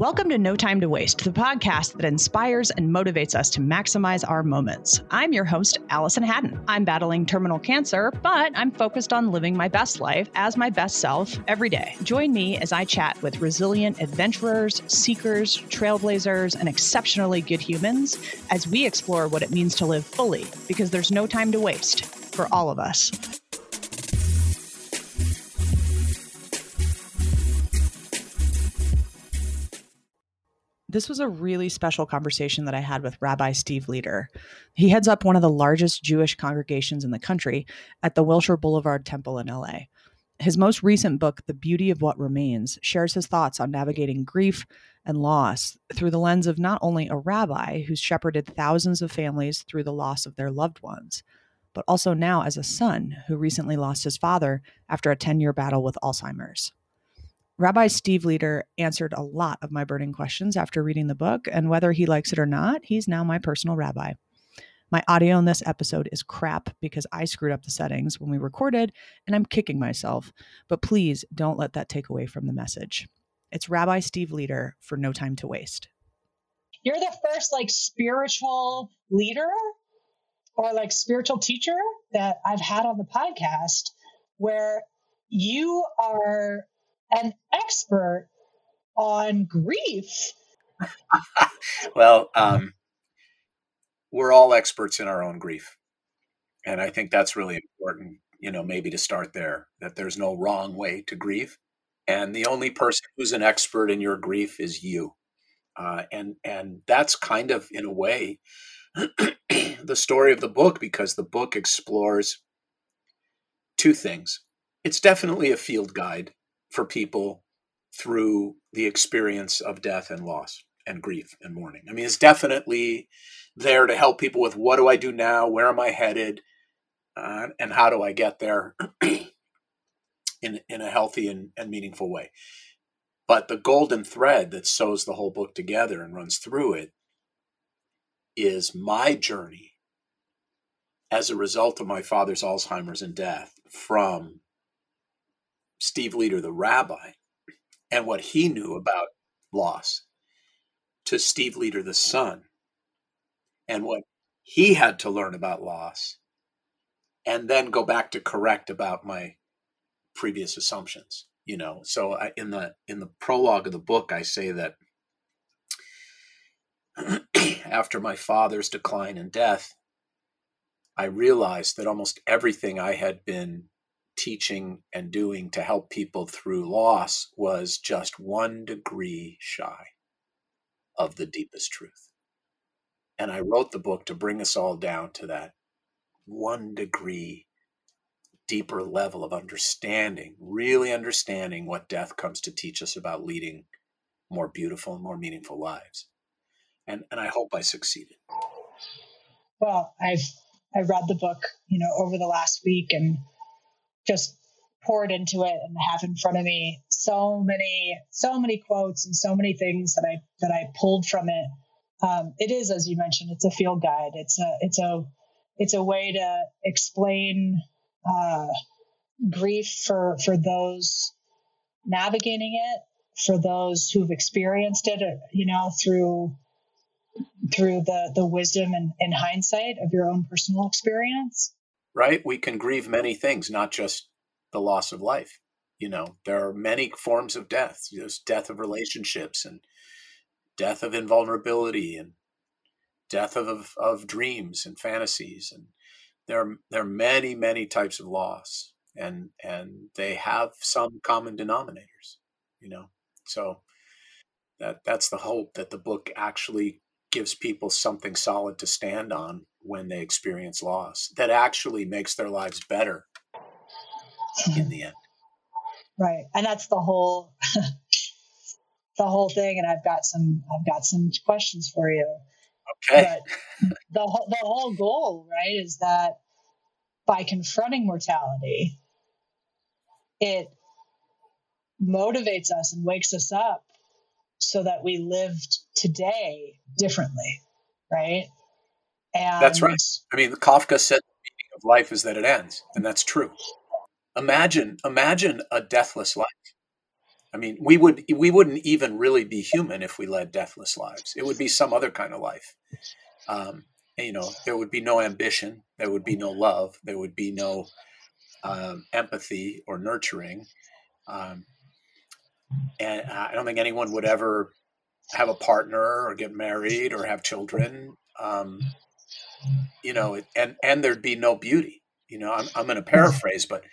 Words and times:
Welcome 0.00 0.30
to 0.30 0.38
No 0.38 0.56
Time 0.56 0.80
to 0.80 0.88
Waste, 0.88 1.22
the 1.24 1.30
podcast 1.30 1.92
that 1.98 2.06
inspires 2.06 2.70
and 2.70 2.88
motivates 2.88 3.34
us 3.34 3.50
to 3.50 3.60
maximize 3.60 4.26
our 4.26 4.42
moments. 4.42 5.02
I'm 5.10 5.34
your 5.34 5.44
host, 5.44 5.78
Allison 5.90 6.22
Haddon. 6.22 6.58
I'm 6.66 6.86
battling 6.86 7.26
terminal 7.26 7.58
cancer, 7.58 8.10
but 8.22 8.50
I'm 8.54 8.70
focused 8.70 9.12
on 9.12 9.30
living 9.30 9.54
my 9.54 9.68
best 9.68 10.00
life 10.00 10.30
as 10.34 10.56
my 10.56 10.70
best 10.70 11.00
self 11.00 11.36
every 11.48 11.68
day. 11.68 11.96
Join 12.02 12.32
me 12.32 12.56
as 12.56 12.72
I 12.72 12.86
chat 12.86 13.20
with 13.20 13.42
resilient 13.42 14.00
adventurers, 14.00 14.80
seekers, 14.86 15.58
trailblazers, 15.68 16.58
and 16.58 16.66
exceptionally 16.66 17.42
good 17.42 17.60
humans 17.60 18.16
as 18.48 18.66
we 18.66 18.86
explore 18.86 19.28
what 19.28 19.42
it 19.42 19.50
means 19.50 19.74
to 19.74 19.84
live 19.84 20.06
fully, 20.06 20.46
because 20.66 20.90
there's 20.90 21.10
no 21.10 21.26
time 21.26 21.52
to 21.52 21.60
waste 21.60 22.06
for 22.06 22.48
all 22.50 22.70
of 22.70 22.78
us. 22.78 23.39
This 30.92 31.08
was 31.08 31.20
a 31.20 31.28
really 31.28 31.68
special 31.68 32.04
conversation 32.04 32.64
that 32.64 32.74
I 32.74 32.80
had 32.80 33.04
with 33.04 33.16
Rabbi 33.20 33.52
Steve 33.52 33.86
Leder. 33.86 34.26
He 34.74 34.88
heads 34.88 35.06
up 35.06 35.24
one 35.24 35.36
of 35.36 35.42
the 35.42 35.48
largest 35.48 36.02
Jewish 36.02 36.34
congregations 36.34 37.04
in 37.04 37.12
the 37.12 37.18
country 37.20 37.64
at 38.02 38.16
the 38.16 38.24
Wilshire 38.24 38.56
Boulevard 38.56 39.06
Temple 39.06 39.38
in 39.38 39.46
LA. 39.46 39.82
His 40.40 40.58
most 40.58 40.82
recent 40.82 41.20
book, 41.20 41.42
The 41.46 41.54
Beauty 41.54 41.90
of 41.90 42.02
What 42.02 42.18
Remains, 42.18 42.76
shares 42.82 43.14
his 43.14 43.28
thoughts 43.28 43.60
on 43.60 43.70
navigating 43.70 44.24
grief 44.24 44.66
and 45.04 45.18
loss 45.18 45.78
through 45.94 46.10
the 46.10 46.18
lens 46.18 46.48
of 46.48 46.58
not 46.58 46.80
only 46.82 47.06
a 47.06 47.14
rabbi 47.14 47.82
who's 47.82 48.00
shepherded 48.00 48.48
thousands 48.48 49.00
of 49.00 49.12
families 49.12 49.62
through 49.62 49.84
the 49.84 49.92
loss 49.92 50.26
of 50.26 50.34
their 50.34 50.50
loved 50.50 50.82
ones, 50.82 51.22
but 51.72 51.84
also 51.86 52.14
now 52.14 52.42
as 52.42 52.56
a 52.56 52.64
son 52.64 53.16
who 53.28 53.36
recently 53.36 53.76
lost 53.76 54.02
his 54.02 54.16
father 54.16 54.60
after 54.88 55.12
a 55.12 55.16
10 55.16 55.38
year 55.38 55.52
battle 55.52 55.84
with 55.84 55.96
Alzheimer's. 56.02 56.72
Rabbi 57.60 57.88
Steve 57.88 58.22
Leder 58.22 58.62
answered 58.78 59.12
a 59.12 59.22
lot 59.22 59.58
of 59.60 59.70
my 59.70 59.84
burning 59.84 60.14
questions 60.14 60.56
after 60.56 60.82
reading 60.82 61.08
the 61.08 61.14
book, 61.14 61.46
and 61.52 61.68
whether 61.68 61.92
he 61.92 62.06
likes 62.06 62.32
it 62.32 62.38
or 62.38 62.46
not, 62.46 62.80
he's 62.82 63.06
now 63.06 63.22
my 63.22 63.38
personal 63.38 63.76
rabbi. 63.76 64.14
My 64.90 65.04
audio 65.06 65.38
in 65.38 65.44
this 65.44 65.62
episode 65.66 66.08
is 66.10 66.22
crap 66.22 66.74
because 66.80 67.06
I 67.12 67.26
screwed 67.26 67.52
up 67.52 67.62
the 67.62 67.70
settings 67.70 68.18
when 68.18 68.30
we 68.30 68.38
recorded, 68.38 68.92
and 69.26 69.36
I'm 69.36 69.44
kicking 69.44 69.78
myself. 69.78 70.32
But 70.70 70.80
please 70.80 71.22
don't 71.34 71.58
let 71.58 71.74
that 71.74 71.90
take 71.90 72.08
away 72.08 72.24
from 72.24 72.46
the 72.46 72.54
message. 72.54 73.06
It's 73.52 73.68
Rabbi 73.68 74.00
Steve 74.00 74.30
Leder 74.30 74.72
for 74.80 74.96
No 74.96 75.12
Time 75.12 75.36
to 75.36 75.46
Waste. 75.46 75.90
You're 76.82 76.98
the 76.98 77.14
first 77.28 77.52
like 77.52 77.68
spiritual 77.68 78.88
leader 79.10 79.50
or 80.56 80.72
like 80.72 80.92
spiritual 80.92 81.40
teacher 81.40 81.76
that 82.14 82.36
I've 82.42 82.62
had 82.62 82.86
on 82.86 82.96
the 82.96 83.04
podcast 83.04 83.90
where 84.38 84.80
you 85.28 85.84
are 86.02 86.64
an 87.12 87.34
expert 87.52 88.28
on 88.96 89.44
grief. 89.44 90.32
well, 91.96 92.30
um, 92.34 92.74
we're 94.12 94.32
all 94.32 94.54
experts 94.54 95.00
in 95.00 95.08
our 95.08 95.22
own 95.22 95.38
grief. 95.38 95.76
And 96.66 96.80
I 96.80 96.90
think 96.90 97.10
that's 97.10 97.36
really 97.36 97.56
important, 97.56 98.18
you 98.38 98.50
know, 98.50 98.62
maybe 98.62 98.90
to 98.90 98.98
start 98.98 99.32
there, 99.32 99.66
that 99.80 99.96
there's 99.96 100.18
no 100.18 100.34
wrong 100.34 100.74
way 100.74 101.02
to 101.06 101.16
grieve. 101.16 101.56
And 102.06 102.34
the 102.34 102.46
only 102.46 102.70
person 102.70 103.06
who's 103.16 103.32
an 103.32 103.42
expert 103.42 103.90
in 103.90 104.00
your 104.00 104.16
grief 104.16 104.60
is 104.60 104.82
you. 104.82 105.14
Uh, 105.76 106.02
and 106.12 106.34
and 106.44 106.80
that's 106.86 107.14
kind 107.14 107.50
of 107.50 107.68
in 107.70 107.84
a 107.84 107.92
way 107.92 108.40
the 108.94 109.94
story 109.94 110.32
of 110.32 110.40
the 110.40 110.48
book 110.48 110.80
because 110.80 111.14
the 111.14 111.22
book 111.22 111.54
explores 111.54 112.42
two 113.78 113.94
things. 113.94 114.40
It's 114.84 115.00
definitely 115.00 115.52
a 115.52 115.56
field 115.56 115.94
guide 115.94 116.32
for 116.70 116.84
people 116.84 117.42
through 117.92 118.56
the 118.72 118.86
experience 118.86 119.60
of 119.60 119.82
death 119.82 120.10
and 120.10 120.24
loss 120.24 120.62
and 120.86 121.02
grief 121.02 121.36
and 121.42 121.54
mourning. 121.54 121.82
I 121.88 121.92
mean, 121.92 122.04
it's 122.04 122.16
definitely 122.16 123.08
there 123.56 123.86
to 123.86 123.96
help 123.96 124.18
people 124.18 124.40
with 124.40 124.56
what 124.56 124.76
do 124.76 124.88
I 124.88 124.96
do 124.96 125.12
now? 125.12 125.48
Where 125.48 125.68
am 125.68 125.80
I 125.80 125.88
headed? 125.88 126.40
Uh, 127.16 127.48
and 127.58 127.72
how 127.72 127.90
do 127.90 128.02
I 128.02 128.12
get 128.12 128.38
there 128.38 128.74
in, 129.02 130.60
in 130.68 130.80
a 130.80 130.90
healthy 130.90 131.28
and, 131.28 131.50
and 131.56 131.70
meaningful 131.70 132.10
way? 132.10 132.30
But 133.26 133.48
the 133.48 133.56
golden 133.56 134.04
thread 134.04 134.50
that 134.52 134.66
sews 134.66 135.04
the 135.04 135.14
whole 135.14 135.30
book 135.30 135.54
together 135.54 136.02
and 136.02 136.14
runs 136.14 136.38
through 136.38 136.74
it 136.74 136.92
is 138.36 138.74
my 138.74 139.14
journey 139.14 139.74
as 141.10 141.30
a 141.30 141.36
result 141.36 141.80
of 141.80 141.86
my 141.86 142.02
father's 142.02 142.42
Alzheimer's 142.42 143.02
and 143.02 143.14
death 143.14 143.54
from 143.68 144.40
Steve 145.80 146.12
Leder, 146.12 146.42
the 146.42 146.52
rabbi, 146.52 147.12
and 147.90 148.06
what 148.06 148.20
he 148.20 148.48
knew 148.48 148.74
about 148.74 149.08
loss 149.52 150.02
to 151.06 151.18
Steve 151.18 151.54
Leder, 151.54 151.84
the 151.84 151.94
son, 151.94 152.44
and 153.66 153.84
what 153.84 154.02
he 154.42 154.74
had 154.74 154.98
to 155.00 155.10
learn 155.10 155.34
about 155.34 155.62
loss, 155.62 156.18
and 157.26 157.48
then 157.48 157.70
go 157.70 157.84
back 157.84 158.10
to 158.10 158.20
correct 158.20 158.68
about 158.70 159.06
my 159.06 159.36
previous 160.14 160.56
assumptions. 160.56 161.26
You 161.46 161.56
know, 161.56 161.80
so 161.82 162.14
I, 162.14 162.32
in 162.36 162.50
the 162.50 162.74
in 162.86 163.00
the 163.00 163.10
prologue 163.18 163.66
of 163.66 163.72
the 163.72 163.78
book, 163.78 164.12
I 164.12 164.22
say 164.22 164.52
that 164.52 164.76
after 167.64 167.98
my 167.98 168.14
father's 168.14 168.68
decline 168.68 169.16
and 169.16 169.32
death, 169.32 169.74
I 170.96 171.04
realized 171.04 171.76
that 171.76 171.86
almost 171.86 172.20
everything 172.26 172.78
I 172.78 172.92
had 172.94 173.24
been 173.24 173.69
teaching 174.20 174.82
and 174.92 175.10
doing 175.10 175.50
to 175.50 175.62
help 175.62 175.88
people 175.88 176.26
through 176.26 176.70
loss 176.70 177.32
was 177.36 177.78
just 177.78 178.20
one 178.20 178.66
degree 178.66 179.38
shy 179.40 179.86
of 180.94 181.16
the 181.16 181.24
deepest 181.24 181.72
truth. 181.72 182.10
And 183.18 183.32
I 183.32 183.40
wrote 183.40 183.72
the 183.72 183.78
book 183.78 184.04
to 184.06 184.14
bring 184.14 184.42
us 184.42 184.56
all 184.56 184.76
down 184.76 185.12
to 185.12 185.26
that 185.28 185.54
one 186.26 186.74
degree 186.74 187.46
deeper 188.46 188.82
level 188.82 189.24
of 189.24 189.32
understanding, 189.32 190.34
really 190.38 190.92
understanding 190.92 191.64
what 191.64 191.88
death 191.88 192.16
comes 192.16 192.42
to 192.42 192.54
teach 192.54 192.82
us 192.82 192.96
about 192.96 193.24
leading 193.24 193.64
more 194.30 194.48
beautiful 194.48 194.92
and 194.92 195.02
more 195.02 195.16
meaningful 195.16 195.58
lives. 195.58 196.08
And, 196.86 197.04
and 197.10 197.18
I 197.18 197.28
hope 197.28 197.54
I 197.54 197.62
succeeded. 197.62 198.16
Well, 199.60 199.94
I've 199.98 200.20
I 200.74 200.80
read 200.80 201.04
the 201.08 201.16
book, 201.16 201.38
you 201.68 201.78
know, 201.78 201.90
over 201.98 202.16
the 202.16 202.26
last 202.26 202.60
week 202.64 202.88
and 202.90 203.18
just 204.10 204.36
poured 204.84 205.12
into 205.12 205.44
it 205.44 205.54
and 205.64 205.76
have 205.90 206.02
in 206.02 206.16
front 206.16 206.38
of 206.38 206.44
me 206.44 206.82
so 206.88 207.42
many 207.44 207.98
so 208.10 208.40
many 208.40 208.62
quotes 208.66 209.06
and 209.06 209.14
so 209.14 209.36
many 209.36 209.54
things 209.56 209.94
that 209.94 210.06
I 210.10 210.22
that 210.40 210.52
I 210.52 210.70
pulled 210.80 211.06
from 211.06 211.28
it. 211.28 211.46
Um, 212.02 212.34
it 212.38 212.50
is, 212.50 212.70
as 212.70 212.88
you 212.88 212.96
mentioned, 212.96 213.30
it's 213.30 213.44
a 213.44 213.50
field 213.50 213.82
guide. 213.82 214.12
It's 214.14 214.38
a 214.38 214.56
it's 214.60 214.78
a 214.78 215.04
it's 215.58 215.74
a 215.74 215.84
way 215.84 216.12
to 216.12 216.42
explain 216.64 217.60
uh, 218.08 218.48
grief 219.30 219.68
for 219.84 220.16
for 220.24 220.36
those 220.36 221.12
navigating 221.86 222.58
it, 222.74 222.80
for 223.24 223.38
those 223.38 223.90
who've 223.90 224.10
experienced 224.10 224.88
it, 224.88 225.02
uh, 225.02 225.20
you 225.32 225.46
know, 225.46 225.70
through 225.82 226.34
through 227.54 227.82
the 227.82 228.12
the 228.14 228.26
wisdom 228.26 228.72
and, 228.72 228.92
and 228.98 229.12
hindsight 229.14 229.76
of 229.82 229.92
your 229.92 230.08
own 230.10 230.24
personal 230.28 230.66
experience 230.66 231.52
right? 231.94 232.22
We 232.24 232.38
can 232.38 232.58
grieve 232.58 232.88
many 232.88 233.14
things, 233.14 233.50
not 233.50 233.72
just 233.72 234.08
the 234.52 234.60
loss 234.60 234.92
of 234.92 235.00
life. 235.00 235.40
You 235.78 235.88
know, 235.88 236.16
there 236.24 236.46
are 236.46 236.52
many 236.52 236.92
forms 236.96 237.36
of 237.36 237.48
death. 237.48 237.88
There's 237.90 238.18
death 238.18 238.50
of 238.50 238.58
relationships 238.58 239.44
and 239.44 239.60
death 240.56 240.82
of 240.82 240.94
invulnerability 240.94 241.96
and 241.96 242.12
death 243.08 243.36
of, 243.36 243.48
of, 243.48 243.74
of 243.78 244.06
dreams 244.06 244.66
and 244.66 244.78
fantasies. 244.78 245.52
And 245.54 245.66
there 246.28 246.40
are, 246.40 246.56
there 246.70 246.82
are 246.82 246.86
many, 246.86 247.34
many 247.34 247.66
types 247.66 247.98
of 247.98 248.06
loss 248.06 248.72
and, 248.96 249.30
and 249.42 249.88
they 249.96 250.14
have 250.14 250.50
some 250.60 251.00
common 251.02 251.36
denominators, 251.36 252.16
you 252.60 252.68
know? 252.68 252.90
So 253.24 253.60
that, 254.58 254.80
that's 254.84 255.08
the 255.08 255.16
hope 255.18 255.54
that 255.54 255.70
the 255.70 255.78
book 255.78 256.10
actually 256.14 256.82
gives 257.10 257.34
people 257.34 257.70
something 257.70 258.14
solid 258.14 258.58
to 258.58 258.66
stand 258.66 259.12
on 259.12 259.46
when 259.62 259.88
they 259.88 260.00
experience 260.00 260.62
loss 260.62 261.12
that 261.16 261.30
actually 261.30 261.84
makes 261.84 262.14
their 262.14 262.28
lives 262.28 262.60
better 262.68 263.04
in 264.46 264.52
mm-hmm. 264.52 264.68
the 264.68 264.82
end. 264.84 264.94
Right. 265.98 266.24
And 266.34 266.46
that's 266.46 266.68
the 266.68 266.80
whole 266.80 267.34
the 268.96 269.06
whole 269.06 269.28
thing 269.28 269.58
and 269.58 269.66
I've 269.66 269.84
got 269.84 270.04
some 270.04 270.42
I've 270.54 270.66
got 270.66 270.84
some 270.84 271.10
questions 271.24 271.70
for 271.74 271.90
you. 271.90 272.06
Okay. 272.90 273.02
But 273.02 273.20
the 273.90 274.00
whole 274.00 274.26
the 274.28 274.36
whole 274.40 274.74
goal, 274.74 275.26
right, 275.30 275.62
is 275.62 275.78
that 275.78 276.18
by 277.06 277.24
confronting 277.24 277.86
mortality 277.86 278.78
it 280.20 280.48
motivates 281.82 282.50
us 282.50 282.74
and 282.74 282.84
wakes 282.84 283.14
us 283.14 283.32
up 283.32 283.64
so 284.38 284.62
that 284.62 284.84
we 284.84 284.98
lived 284.98 285.58
today 285.74 286.58
differently, 286.78 287.40
right? 287.90 288.26
And 289.14 289.42
that's 289.42 289.62
right. 289.62 289.80
I 290.12 290.16
mean, 290.16 290.32
Kafka 290.32 290.78
said 290.78 291.00
the 291.00 291.30
meaning 291.30 291.50
of 291.56 291.64
life 291.64 291.92
is 291.92 292.02
that 292.04 292.16
it 292.16 292.24
ends, 292.24 292.62
and 292.74 292.84
that's 292.84 293.04
true. 293.04 293.32
Imagine, 294.16 294.76
imagine 294.84 295.42
a 295.50 295.60
deathless 295.60 296.16
life. 296.16 296.26
I 297.32 297.36
mean, 297.36 297.58
we 297.60 297.76
would 297.76 298.04
we 298.14 298.30
wouldn't 298.30 298.64
even 298.64 298.98
really 298.98 299.24
be 299.24 299.40
human 299.40 299.82
if 299.82 299.98
we 299.98 300.06
led 300.06 300.32
deathless 300.32 300.76
lives. 300.76 301.14
It 301.16 301.24
would 301.24 301.38
be 301.38 301.48
some 301.48 301.72
other 301.72 301.90
kind 301.90 302.12
of 302.12 302.20
life. 302.20 302.54
Um, 303.28 303.64
you 303.96 304.12
know, 304.12 304.30
there 304.44 304.56
would 304.56 304.70
be 304.70 304.80
no 304.80 305.00
ambition, 305.00 305.62
there 305.78 305.90
would 305.90 306.04
be 306.04 306.16
no 306.16 306.30
love, 306.30 306.78
there 306.82 306.98
would 306.98 307.14
be 307.14 307.30
no 307.30 307.66
um, 308.42 308.86
empathy 308.92 309.62
or 309.66 309.78
nurturing. 309.78 310.46
Um, 311.06 311.44
and 312.78 313.02
I 313.10 313.32
don't 313.32 313.44
think 313.44 313.58
anyone 313.58 313.92
would 313.92 314.04
ever 314.04 314.52
have 315.12 315.28
a 315.28 315.34
partner 315.34 316.06
or 316.06 316.14
get 316.14 316.34
married 316.34 316.92
or 316.92 317.04
have 317.04 317.22
children. 317.22 317.94
Um, 318.18 318.60
you 319.82 319.92
know, 319.92 320.20
and 320.36 320.56
and 320.62 320.84
there'd 320.84 321.02
be 321.02 321.16
no 321.16 321.36
beauty. 321.36 321.82
You 322.08 322.18
know, 322.18 322.32
I'm 322.32 322.48
I'm 322.54 322.66
going 322.66 322.76
to 322.76 322.82
paraphrase, 322.82 323.46
but 323.46 323.64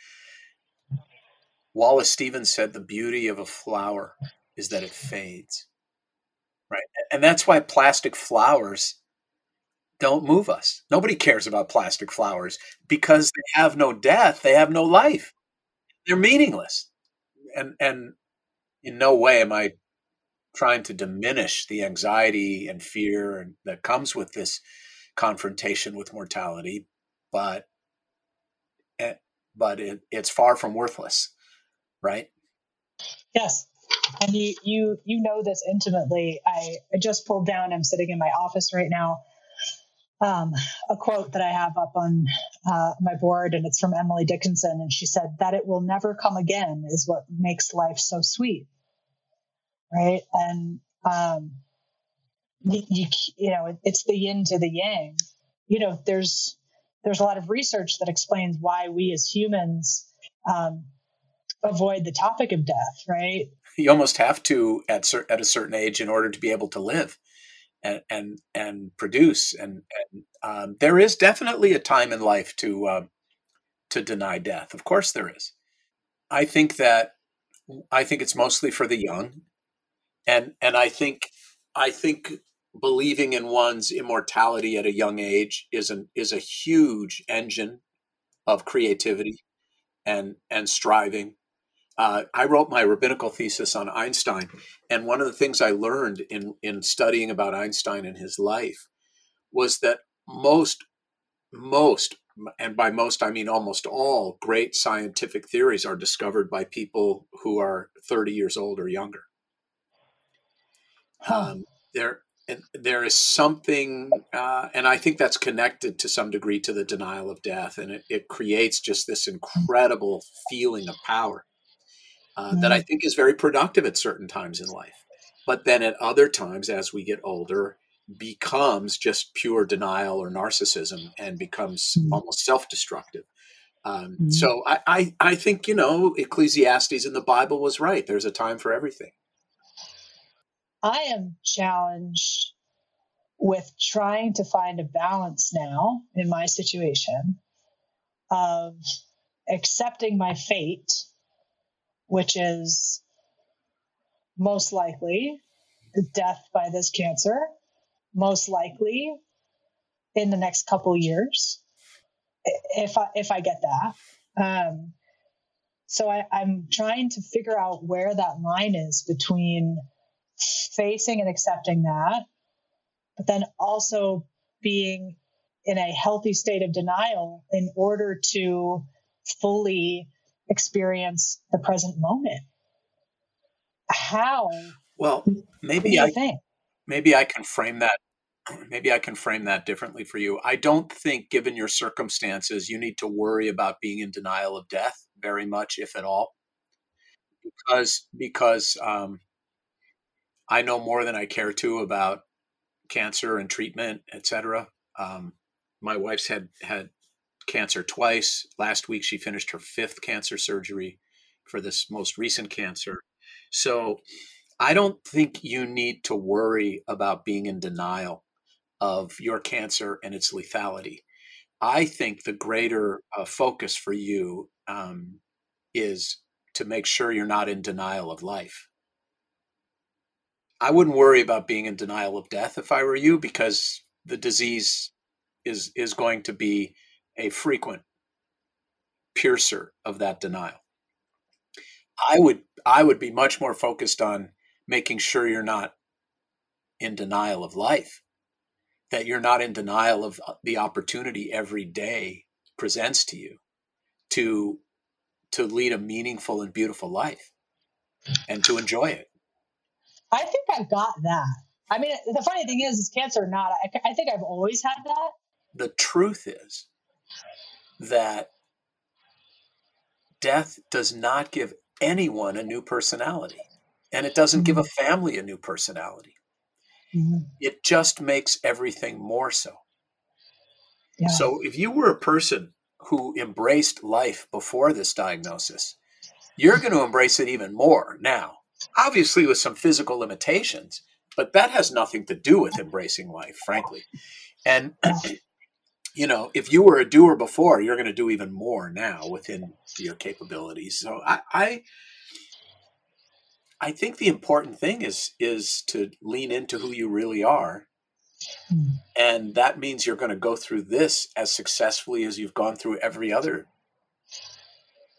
Wallace 1.73 2.09
Stevens 2.09 2.49
said 2.49 2.73
the 2.73 2.79
beauty 2.79 3.27
of 3.27 3.39
a 3.39 3.45
flower 3.45 4.15
is 4.55 4.69
that 4.69 4.83
it 4.83 4.89
fades. 4.89 5.67
Right. 6.69 6.81
And 7.11 7.23
that's 7.23 7.47
why 7.47 7.59
plastic 7.59 8.15
flowers 8.15 8.95
don't 9.99 10.25
move 10.25 10.49
us. 10.49 10.83
Nobody 10.91 11.15
cares 11.15 11.47
about 11.47 11.69
plastic 11.69 12.11
flowers 12.11 12.59
because 12.87 13.31
they 13.31 13.61
have 13.61 13.77
no 13.77 13.93
death, 13.93 14.41
they 14.41 14.53
have 14.53 14.69
no 14.69 14.83
life. 14.83 15.33
They're 16.05 16.15
meaningless. 16.15 16.89
And 17.55 17.73
and 17.79 18.13
in 18.83 18.97
no 18.97 19.15
way 19.15 19.41
am 19.41 19.51
I 19.51 19.73
trying 20.55 20.83
to 20.83 20.93
diminish 20.93 21.67
the 21.67 21.83
anxiety 21.83 22.67
and 22.67 22.81
fear 22.81 23.51
that 23.65 23.83
comes 23.83 24.15
with 24.15 24.31
this 24.33 24.59
confrontation 25.17 25.97
with 25.97 26.13
mortality, 26.13 26.85
but 27.33 27.67
eh, 28.99 29.15
but 29.55 29.81
it, 29.81 29.99
it's 30.11 30.29
far 30.29 30.55
from 30.55 30.73
worthless, 30.73 31.33
right? 32.01 32.29
Yes, 33.35 33.67
and 34.21 34.33
you 34.33 34.55
you 34.63 34.97
you 35.03 35.21
know 35.21 35.43
this 35.43 35.61
intimately. 35.69 36.39
I, 36.45 36.77
I 36.93 36.97
just 37.01 37.27
pulled 37.27 37.45
down. 37.45 37.73
I'm 37.73 37.83
sitting 37.83 38.09
in 38.09 38.19
my 38.19 38.29
office 38.29 38.73
right 38.73 38.89
now. 38.89 39.17
Um, 40.19 40.53
a 40.89 40.95
quote 40.97 41.33
that 41.33 41.43
I 41.43 41.51
have 41.51 41.77
up 41.77 41.91
on 41.95 42.25
uh, 42.65 42.93
my 43.01 43.15
board, 43.19 43.53
and 43.53 43.65
it's 43.65 43.79
from 43.79 43.93
Emily 43.93 44.23
Dickinson, 44.23 44.79
and 44.81 44.91
she 44.91 45.05
said 45.05 45.35
that 45.39 45.53
it 45.53 45.67
will 45.67 45.81
never 45.81 46.15
come 46.15 46.37
again 46.37 46.85
is 46.87 47.05
what 47.05 47.25
makes 47.29 47.73
life 47.73 47.99
so 47.99 48.21
sweet 48.21 48.67
right? 49.91 50.21
And 50.33 50.79
um, 51.03 51.51
you, 52.63 53.07
you, 53.37 53.51
know, 53.51 53.77
it's 53.83 54.03
the 54.03 54.15
yin 54.15 54.43
to 54.45 54.59
the 54.59 54.69
yang. 54.69 55.17
You 55.67 55.79
know, 55.79 55.99
there's 56.05 56.57
there's 57.03 57.19
a 57.19 57.23
lot 57.23 57.37
of 57.37 57.49
research 57.49 57.99
that 57.99 58.09
explains 58.09 58.57
why 58.59 58.89
we 58.89 59.11
as 59.13 59.29
humans 59.33 60.11
um, 60.49 60.85
avoid 61.63 62.03
the 62.03 62.11
topic 62.11 62.51
of 62.51 62.65
death, 62.65 63.03
right? 63.07 63.45
You 63.77 63.91
almost 63.91 64.17
have 64.17 64.41
to 64.43 64.83
at 64.89 65.05
cer- 65.05 65.25
at 65.29 65.41
a 65.41 65.45
certain 65.45 65.75
age 65.75 66.01
in 66.01 66.09
order 66.09 66.29
to 66.29 66.39
be 66.39 66.51
able 66.51 66.69
to 66.69 66.79
live 66.79 67.17
and 67.83 68.01
and 68.09 68.39
and 68.55 68.91
produce. 68.97 69.53
And, 69.53 69.83
and 70.11 70.23
um, 70.43 70.75
there 70.79 70.99
is 70.99 71.15
definitely 71.15 71.73
a 71.73 71.79
time 71.79 72.11
in 72.11 72.21
life 72.21 72.55
to 72.57 72.87
uh, 72.87 73.05
to 73.91 74.01
deny 74.01 74.39
death. 74.39 74.73
Of 74.73 74.83
course, 74.83 75.11
there 75.11 75.29
is. 75.29 75.53
I 76.31 76.45
think 76.45 76.77
that 76.77 77.15
I 77.91 78.03
think 78.03 78.21
it's 78.21 78.35
mostly 78.35 78.71
for 78.71 78.87
the 78.87 79.01
young 79.01 79.41
and 80.27 80.51
and 80.61 80.75
I 80.75 80.89
think 80.89 81.31
I 81.75 81.89
think 81.89 82.33
believing 82.81 83.33
in 83.33 83.47
one's 83.47 83.91
immortality 83.91 84.77
at 84.77 84.85
a 84.85 84.93
young 84.93 85.19
age 85.19 85.67
is 85.71 85.89
an 85.89 86.09
is 86.15 86.31
a 86.31 86.37
huge 86.37 87.23
engine 87.27 87.81
of 88.45 88.65
creativity 88.65 89.43
and 90.05 90.35
and 90.49 90.69
striving. 90.69 91.35
Uh, 91.97 92.23
I 92.33 92.45
wrote 92.45 92.69
my 92.69 92.81
rabbinical 92.81 93.29
thesis 93.29 93.75
on 93.75 93.89
Einstein, 93.89 94.49
and 94.89 95.05
one 95.05 95.19
of 95.19 95.27
the 95.27 95.33
things 95.33 95.61
I 95.61 95.71
learned 95.71 96.21
in 96.29 96.55
in 96.61 96.81
studying 96.81 97.31
about 97.31 97.55
Einstein 97.55 98.05
and 98.05 98.17
his 98.17 98.37
life 98.39 98.87
was 99.51 99.79
that 99.79 99.99
most 100.27 100.85
most 101.53 102.17
and 102.59 102.75
by 102.75 102.91
most 102.91 103.23
I 103.23 103.31
mean 103.31 103.49
almost 103.49 103.85
all 103.85 104.37
great 104.41 104.75
scientific 104.75 105.49
theories 105.49 105.85
are 105.85 105.95
discovered 105.95 106.49
by 106.49 106.63
people 106.65 107.27
who 107.43 107.57
are 107.59 107.89
30 108.07 108.31
years 108.31 108.57
old 108.57 108.79
or 108.79 108.87
younger. 108.87 109.23
Um, 111.27 111.63
there, 111.93 112.21
there 112.73 113.03
is 113.03 113.15
something, 113.15 114.09
uh, 114.33 114.69
and 114.73 114.87
I 114.87 114.97
think 114.97 115.17
that's 115.17 115.37
connected 115.37 115.99
to 115.99 116.09
some 116.09 116.31
degree 116.31 116.59
to 116.61 116.73
the 116.73 116.85
denial 116.85 117.29
of 117.29 117.41
death, 117.41 117.77
and 117.77 117.91
it, 117.91 118.03
it 118.09 118.27
creates 118.27 118.79
just 118.79 119.07
this 119.07 119.27
incredible 119.27 120.23
feeling 120.49 120.87
of 120.87 120.95
power 121.05 121.45
uh, 122.37 122.55
that 122.61 122.71
I 122.71 122.77
mm-hmm. 122.77 122.85
think 122.85 123.05
is 123.05 123.15
very 123.15 123.33
productive 123.33 123.85
at 123.85 123.97
certain 123.97 124.27
times 124.27 124.61
in 124.61 124.67
life. 124.67 125.05
But 125.45 125.65
then 125.65 125.81
at 125.81 125.95
other 125.95 126.29
times, 126.29 126.69
as 126.69 126.93
we 126.93 127.03
get 127.03 127.19
older, 127.23 127.77
becomes 128.17 128.97
just 128.97 129.33
pure 129.33 129.65
denial 129.65 130.17
or 130.17 130.29
narcissism 130.29 131.11
and 131.17 131.37
becomes 131.37 131.95
mm-hmm. 131.97 132.13
almost 132.13 132.45
self-destructive. 132.45 133.23
Um, 133.83 134.13
mm-hmm. 134.13 134.29
So 134.29 134.63
I, 134.65 134.79
I, 134.87 135.15
I 135.19 135.35
think 135.35 135.67
you 135.67 135.75
know 135.75 136.13
Ecclesiastes 136.17 137.05
in 137.05 137.13
the 137.13 137.21
Bible 137.21 137.61
was 137.61 137.79
right. 137.79 138.05
There's 138.05 138.25
a 138.25 138.31
time 138.31 138.57
for 138.57 138.71
everything. 138.71 139.11
I 140.83 140.97
am 141.15 141.37
challenged 141.43 142.51
with 143.39 143.71
trying 143.79 144.33
to 144.33 144.45
find 144.45 144.79
a 144.79 144.83
balance 144.83 145.53
now 145.53 146.01
in 146.15 146.29
my 146.29 146.45
situation 146.45 147.39
of 148.29 148.75
accepting 149.49 150.17
my 150.17 150.33
fate, 150.33 150.91
which 152.07 152.35
is 152.35 153.01
most 154.37 154.73
likely 154.73 155.39
death 156.13 156.43
by 156.53 156.69
this 156.71 156.89
cancer, 156.91 157.39
most 158.13 158.49
likely 158.49 159.15
in 160.15 160.29
the 160.29 160.37
next 160.37 160.67
couple 160.67 160.95
years, 160.95 161.61
if 162.75 162.97
I 162.97 163.07
if 163.15 163.31
I 163.31 163.41
get 163.41 163.61
that. 163.61 163.93
Um, 164.43 164.93
so 165.87 166.09
I, 166.09 166.25
I'm 166.31 166.67
trying 166.71 167.09
to 167.11 167.21
figure 167.21 167.57
out 167.57 167.83
where 167.83 168.13
that 168.13 168.41
line 168.41 168.75
is 168.75 169.03
between 169.07 169.77
facing 170.37 171.19
and 171.21 171.29
accepting 171.29 171.83
that, 171.83 172.23
but 173.17 173.27
then 173.27 173.43
also 173.59 174.25
being 174.61 175.15
in 175.65 175.77
a 175.77 175.91
healthy 175.91 176.33
state 176.33 176.63
of 176.63 176.71
denial 176.71 177.43
in 177.51 177.69
order 177.75 178.19
to 178.31 178.85
fully 179.41 180.07
experience 180.49 181.41
the 181.51 181.59
present 181.59 181.95
moment. 181.97 182.41
How? 183.89 184.49
Well, 184.97 185.25
maybe 185.61 185.99
I 185.99 186.09
think 186.09 186.39
maybe 186.87 187.15
I 187.15 187.25
can 187.25 187.43
frame 187.43 187.79
that 187.79 187.97
maybe 188.69 188.91
I 188.91 188.99
can 188.99 189.15
frame 189.15 189.45
that 189.45 189.65
differently 189.65 190.03
for 190.03 190.17
you. 190.17 190.39
I 190.43 190.55
don't 190.55 190.91
think 190.91 191.29
given 191.29 191.55
your 191.55 191.67
circumstances 191.67 192.69
you 192.69 192.79
need 192.79 192.97
to 192.99 193.07
worry 193.07 193.47
about 193.47 193.81
being 193.81 193.99
in 193.99 194.11
denial 194.11 194.57
of 194.57 194.67
death 194.69 195.05
very 195.21 195.45
much 195.45 195.75
if 195.77 195.95
at 195.95 196.03
all. 196.03 196.33
Because 197.43 198.07
because 198.17 198.77
um, 198.81 199.19
I 200.49 200.61
know 200.61 200.79
more 200.79 201.03
than 201.03 201.15
I 201.15 201.25
care 201.25 201.53
to 201.53 201.79
about 201.79 202.21
cancer 202.89 203.37
and 203.37 203.49
treatment, 203.49 204.01
etc. 204.13 204.67
Um, 204.97 205.33
my 205.81 205.97
wife's 205.97 206.27
had 206.27 206.49
had 206.61 206.89
cancer 207.47 207.83
twice. 207.83 208.47
Last 208.57 208.89
week, 208.89 209.03
she 209.03 209.17
finished 209.17 209.51
her 209.51 209.59
fifth 209.59 210.01
cancer 210.01 210.37
surgery 210.37 210.99
for 211.43 211.61
this 211.61 211.89
most 211.91 212.17
recent 212.17 212.49
cancer. 212.49 213.01
So, 213.51 213.99
I 214.59 214.73
don't 214.73 215.03
think 215.05 215.43
you 215.43 215.65
need 215.65 216.03
to 216.05 216.15
worry 216.15 216.83
about 216.87 217.25
being 217.25 217.45
in 217.45 217.59
denial 217.59 218.23
of 218.81 219.19
your 219.19 219.39
cancer 219.39 219.99
and 220.03 220.15
its 220.15 220.33
lethality. 220.33 220.99
I 221.61 221.85
think 221.85 222.23
the 222.23 222.33
greater 222.33 223.01
uh, 223.15 223.25
focus 223.25 223.75
for 223.75 223.93
you 223.93 224.49
um, 224.67 225.19
is 225.73 226.17
to 226.55 226.65
make 226.65 226.85
sure 226.85 227.11
you're 227.11 227.25
not 227.25 227.49
in 227.49 227.61
denial 227.61 228.11
of 228.11 228.23
life. 228.23 228.67
I 230.59 230.71
wouldn't 230.71 230.95
worry 230.95 231.21
about 231.21 231.47
being 231.47 231.65
in 231.65 231.75
denial 231.75 232.17
of 232.17 232.29
death 232.29 232.57
if 232.57 232.71
I 232.71 232.83
were 232.83 232.95
you, 232.95 233.19
because 233.19 233.83
the 234.05 234.17
disease 234.17 234.91
is 235.45 235.71
is 235.75 235.93
going 235.93 236.23
to 236.23 236.33
be 236.33 236.73
a 237.17 237.29
frequent 237.29 237.83
piercer 239.15 239.73
of 239.85 239.99
that 239.99 240.19
denial. 240.19 240.59
I 242.09 242.19
would 242.19 242.41
I 242.65 242.83
would 242.83 242.99
be 242.99 243.11
much 243.11 243.39
more 243.41 243.53
focused 243.53 244.01
on 244.01 244.29
making 244.67 244.99
sure 244.99 245.27
you're 245.27 245.43
not 245.43 245.73
in 246.79 246.95
denial 246.95 247.43
of 247.43 247.55
life, 247.55 248.01
that 248.91 249.05
you're 249.05 249.19
not 249.19 249.41
in 249.41 249.53
denial 249.53 250.03
of 250.03 250.19
uh, 250.27 250.33
the 250.43 250.57
opportunity 250.57 251.31
every 251.31 251.65
day 251.65 252.25
presents 252.57 253.05
to 253.05 253.17
you 253.17 253.37
to 254.11 254.59
to 255.31 255.45
lead 255.45 255.73
a 255.73 255.77
meaningful 255.77 256.41
and 256.41 256.53
beautiful 256.53 256.89
life 256.89 257.31
and 258.29 258.43
to 258.43 258.57
enjoy 258.57 258.85
it. 258.85 259.09
I 260.11 260.23
think 260.23 260.45
I've 260.53 260.69
got 260.69 260.93
that. 261.03 261.35
I 261.69 261.79
mean, 261.79 261.95
the 262.05 262.21
funny 262.23 262.45
thing 262.45 262.61
is, 262.61 262.79
is 262.79 262.89
cancer 262.89 263.23
or 263.23 263.27
not, 263.27 263.51
I, 263.63 263.89
I 263.89 263.93
think 263.93 264.09
I've 264.13 264.21
always 264.23 264.63
had 264.63 264.77
that. 264.85 265.09
The 265.53 265.69
truth 265.69 266.27
is 266.27 266.67
that 267.79 268.31
death 270.21 270.59
does 270.71 270.93
not 270.95 271.31
give 271.31 271.53
anyone 271.81 272.37
a 272.37 272.43
new 272.43 272.61
personality 272.61 273.41
and 273.91 274.05
it 274.05 274.15
doesn't 274.15 274.43
give 274.43 274.57
a 274.57 274.61
Mm-hmm. 274.63 274.85
family 274.85 275.17
a 275.17 275.23
new 275.23 275.37
personality. 275.37 276.15
Mhm. 276.95 277.25
It 277.39 277.63
just 277.63 278.01
makes 278.01 278.39
everything 278.43 278.99
more 278.99 279.31
so. 279.31 279.53
Yeah. 280.99 281.07
So 281.09 281.39
if 281.43 281.57
you 281.57 281.71
were 281.71 281.91
a 281.91 281.99
person 281.99 282.53
who 282.79 283.13
embraced 283.17 283.83
life 283.83 284.27
before 284.31 284.73
this 284.73 284.93
diagnosis, 284.93 285.75
you're 286.37 286.59
going 286.59 286.73
to 286.73 286.83
embrace 286.83 287.19
it 287.19 287.27
even 287.29 287.53
more 287.53 287.97
now. 288.01 288.36
Obviously, 288.77 289.25
with 289.25 289.37
some 289.37 289.55
physical 289.55 289.99
limitations, 289.99 290.81
but 291.15 291.33
that 291.33 291.51
has 291.51 291.71
nothing 291.71 292.05
to 292.05 292.15
do 292.15 292.39
with 292.39 292.59
embracing 292.59 293.09
life, 293.09 293.37
frankly. 293.45 293.83
And, 294.45 294.73
you 295.95 296.07
know, 296.07 296.31
if 296.33 296.51
you 296.53 296.63
were 296.63 296.77
a 296.77 296.89
doer 296.89 297.15
before, 297.15 297.61
you're 297.61 297.75
going 297.75 297.87
to 297.87 297.93
do 297.93 298.09
even 298.09 298.33
more 298.33 298.69
now 298.69 299.07
within 299.07 299.53
your 299.79 299.95
capabilities. 299.95 300.79
So 300.79 301.01
I, 301.05 301.19
I, 301.33 301.63
I 303.61 303.71
think 303.71 303.97
the 303.97 304.07
important 304.07 304.59
thing 304.59 304.81
is 304.83 305.11
is 305.19 305.63
to 305.67 305.91
lean 306.01 306.31
into 306.31 306.59
who 306.59 306.71
you 306.71 306.89
really 306.89 307.23
are 307.23 307.67
Mm. 308.53 308.77
and 308.97 309.35
that 309.35 309.59
means 309.59 309.85
you're 309.85 309.95
going 309.95 310.09
to 310.11 310.15
go 310.15 310.35
through 310.35 310.63
this 310.63 311.09
as 311.15 311.31
successfully 311.31 312.03
as 312.03 312.17
you've 312.17 312.33
gone 312.33 312.55
through 312.55 312.79
every 312.79 313.11
other 313.13 313.47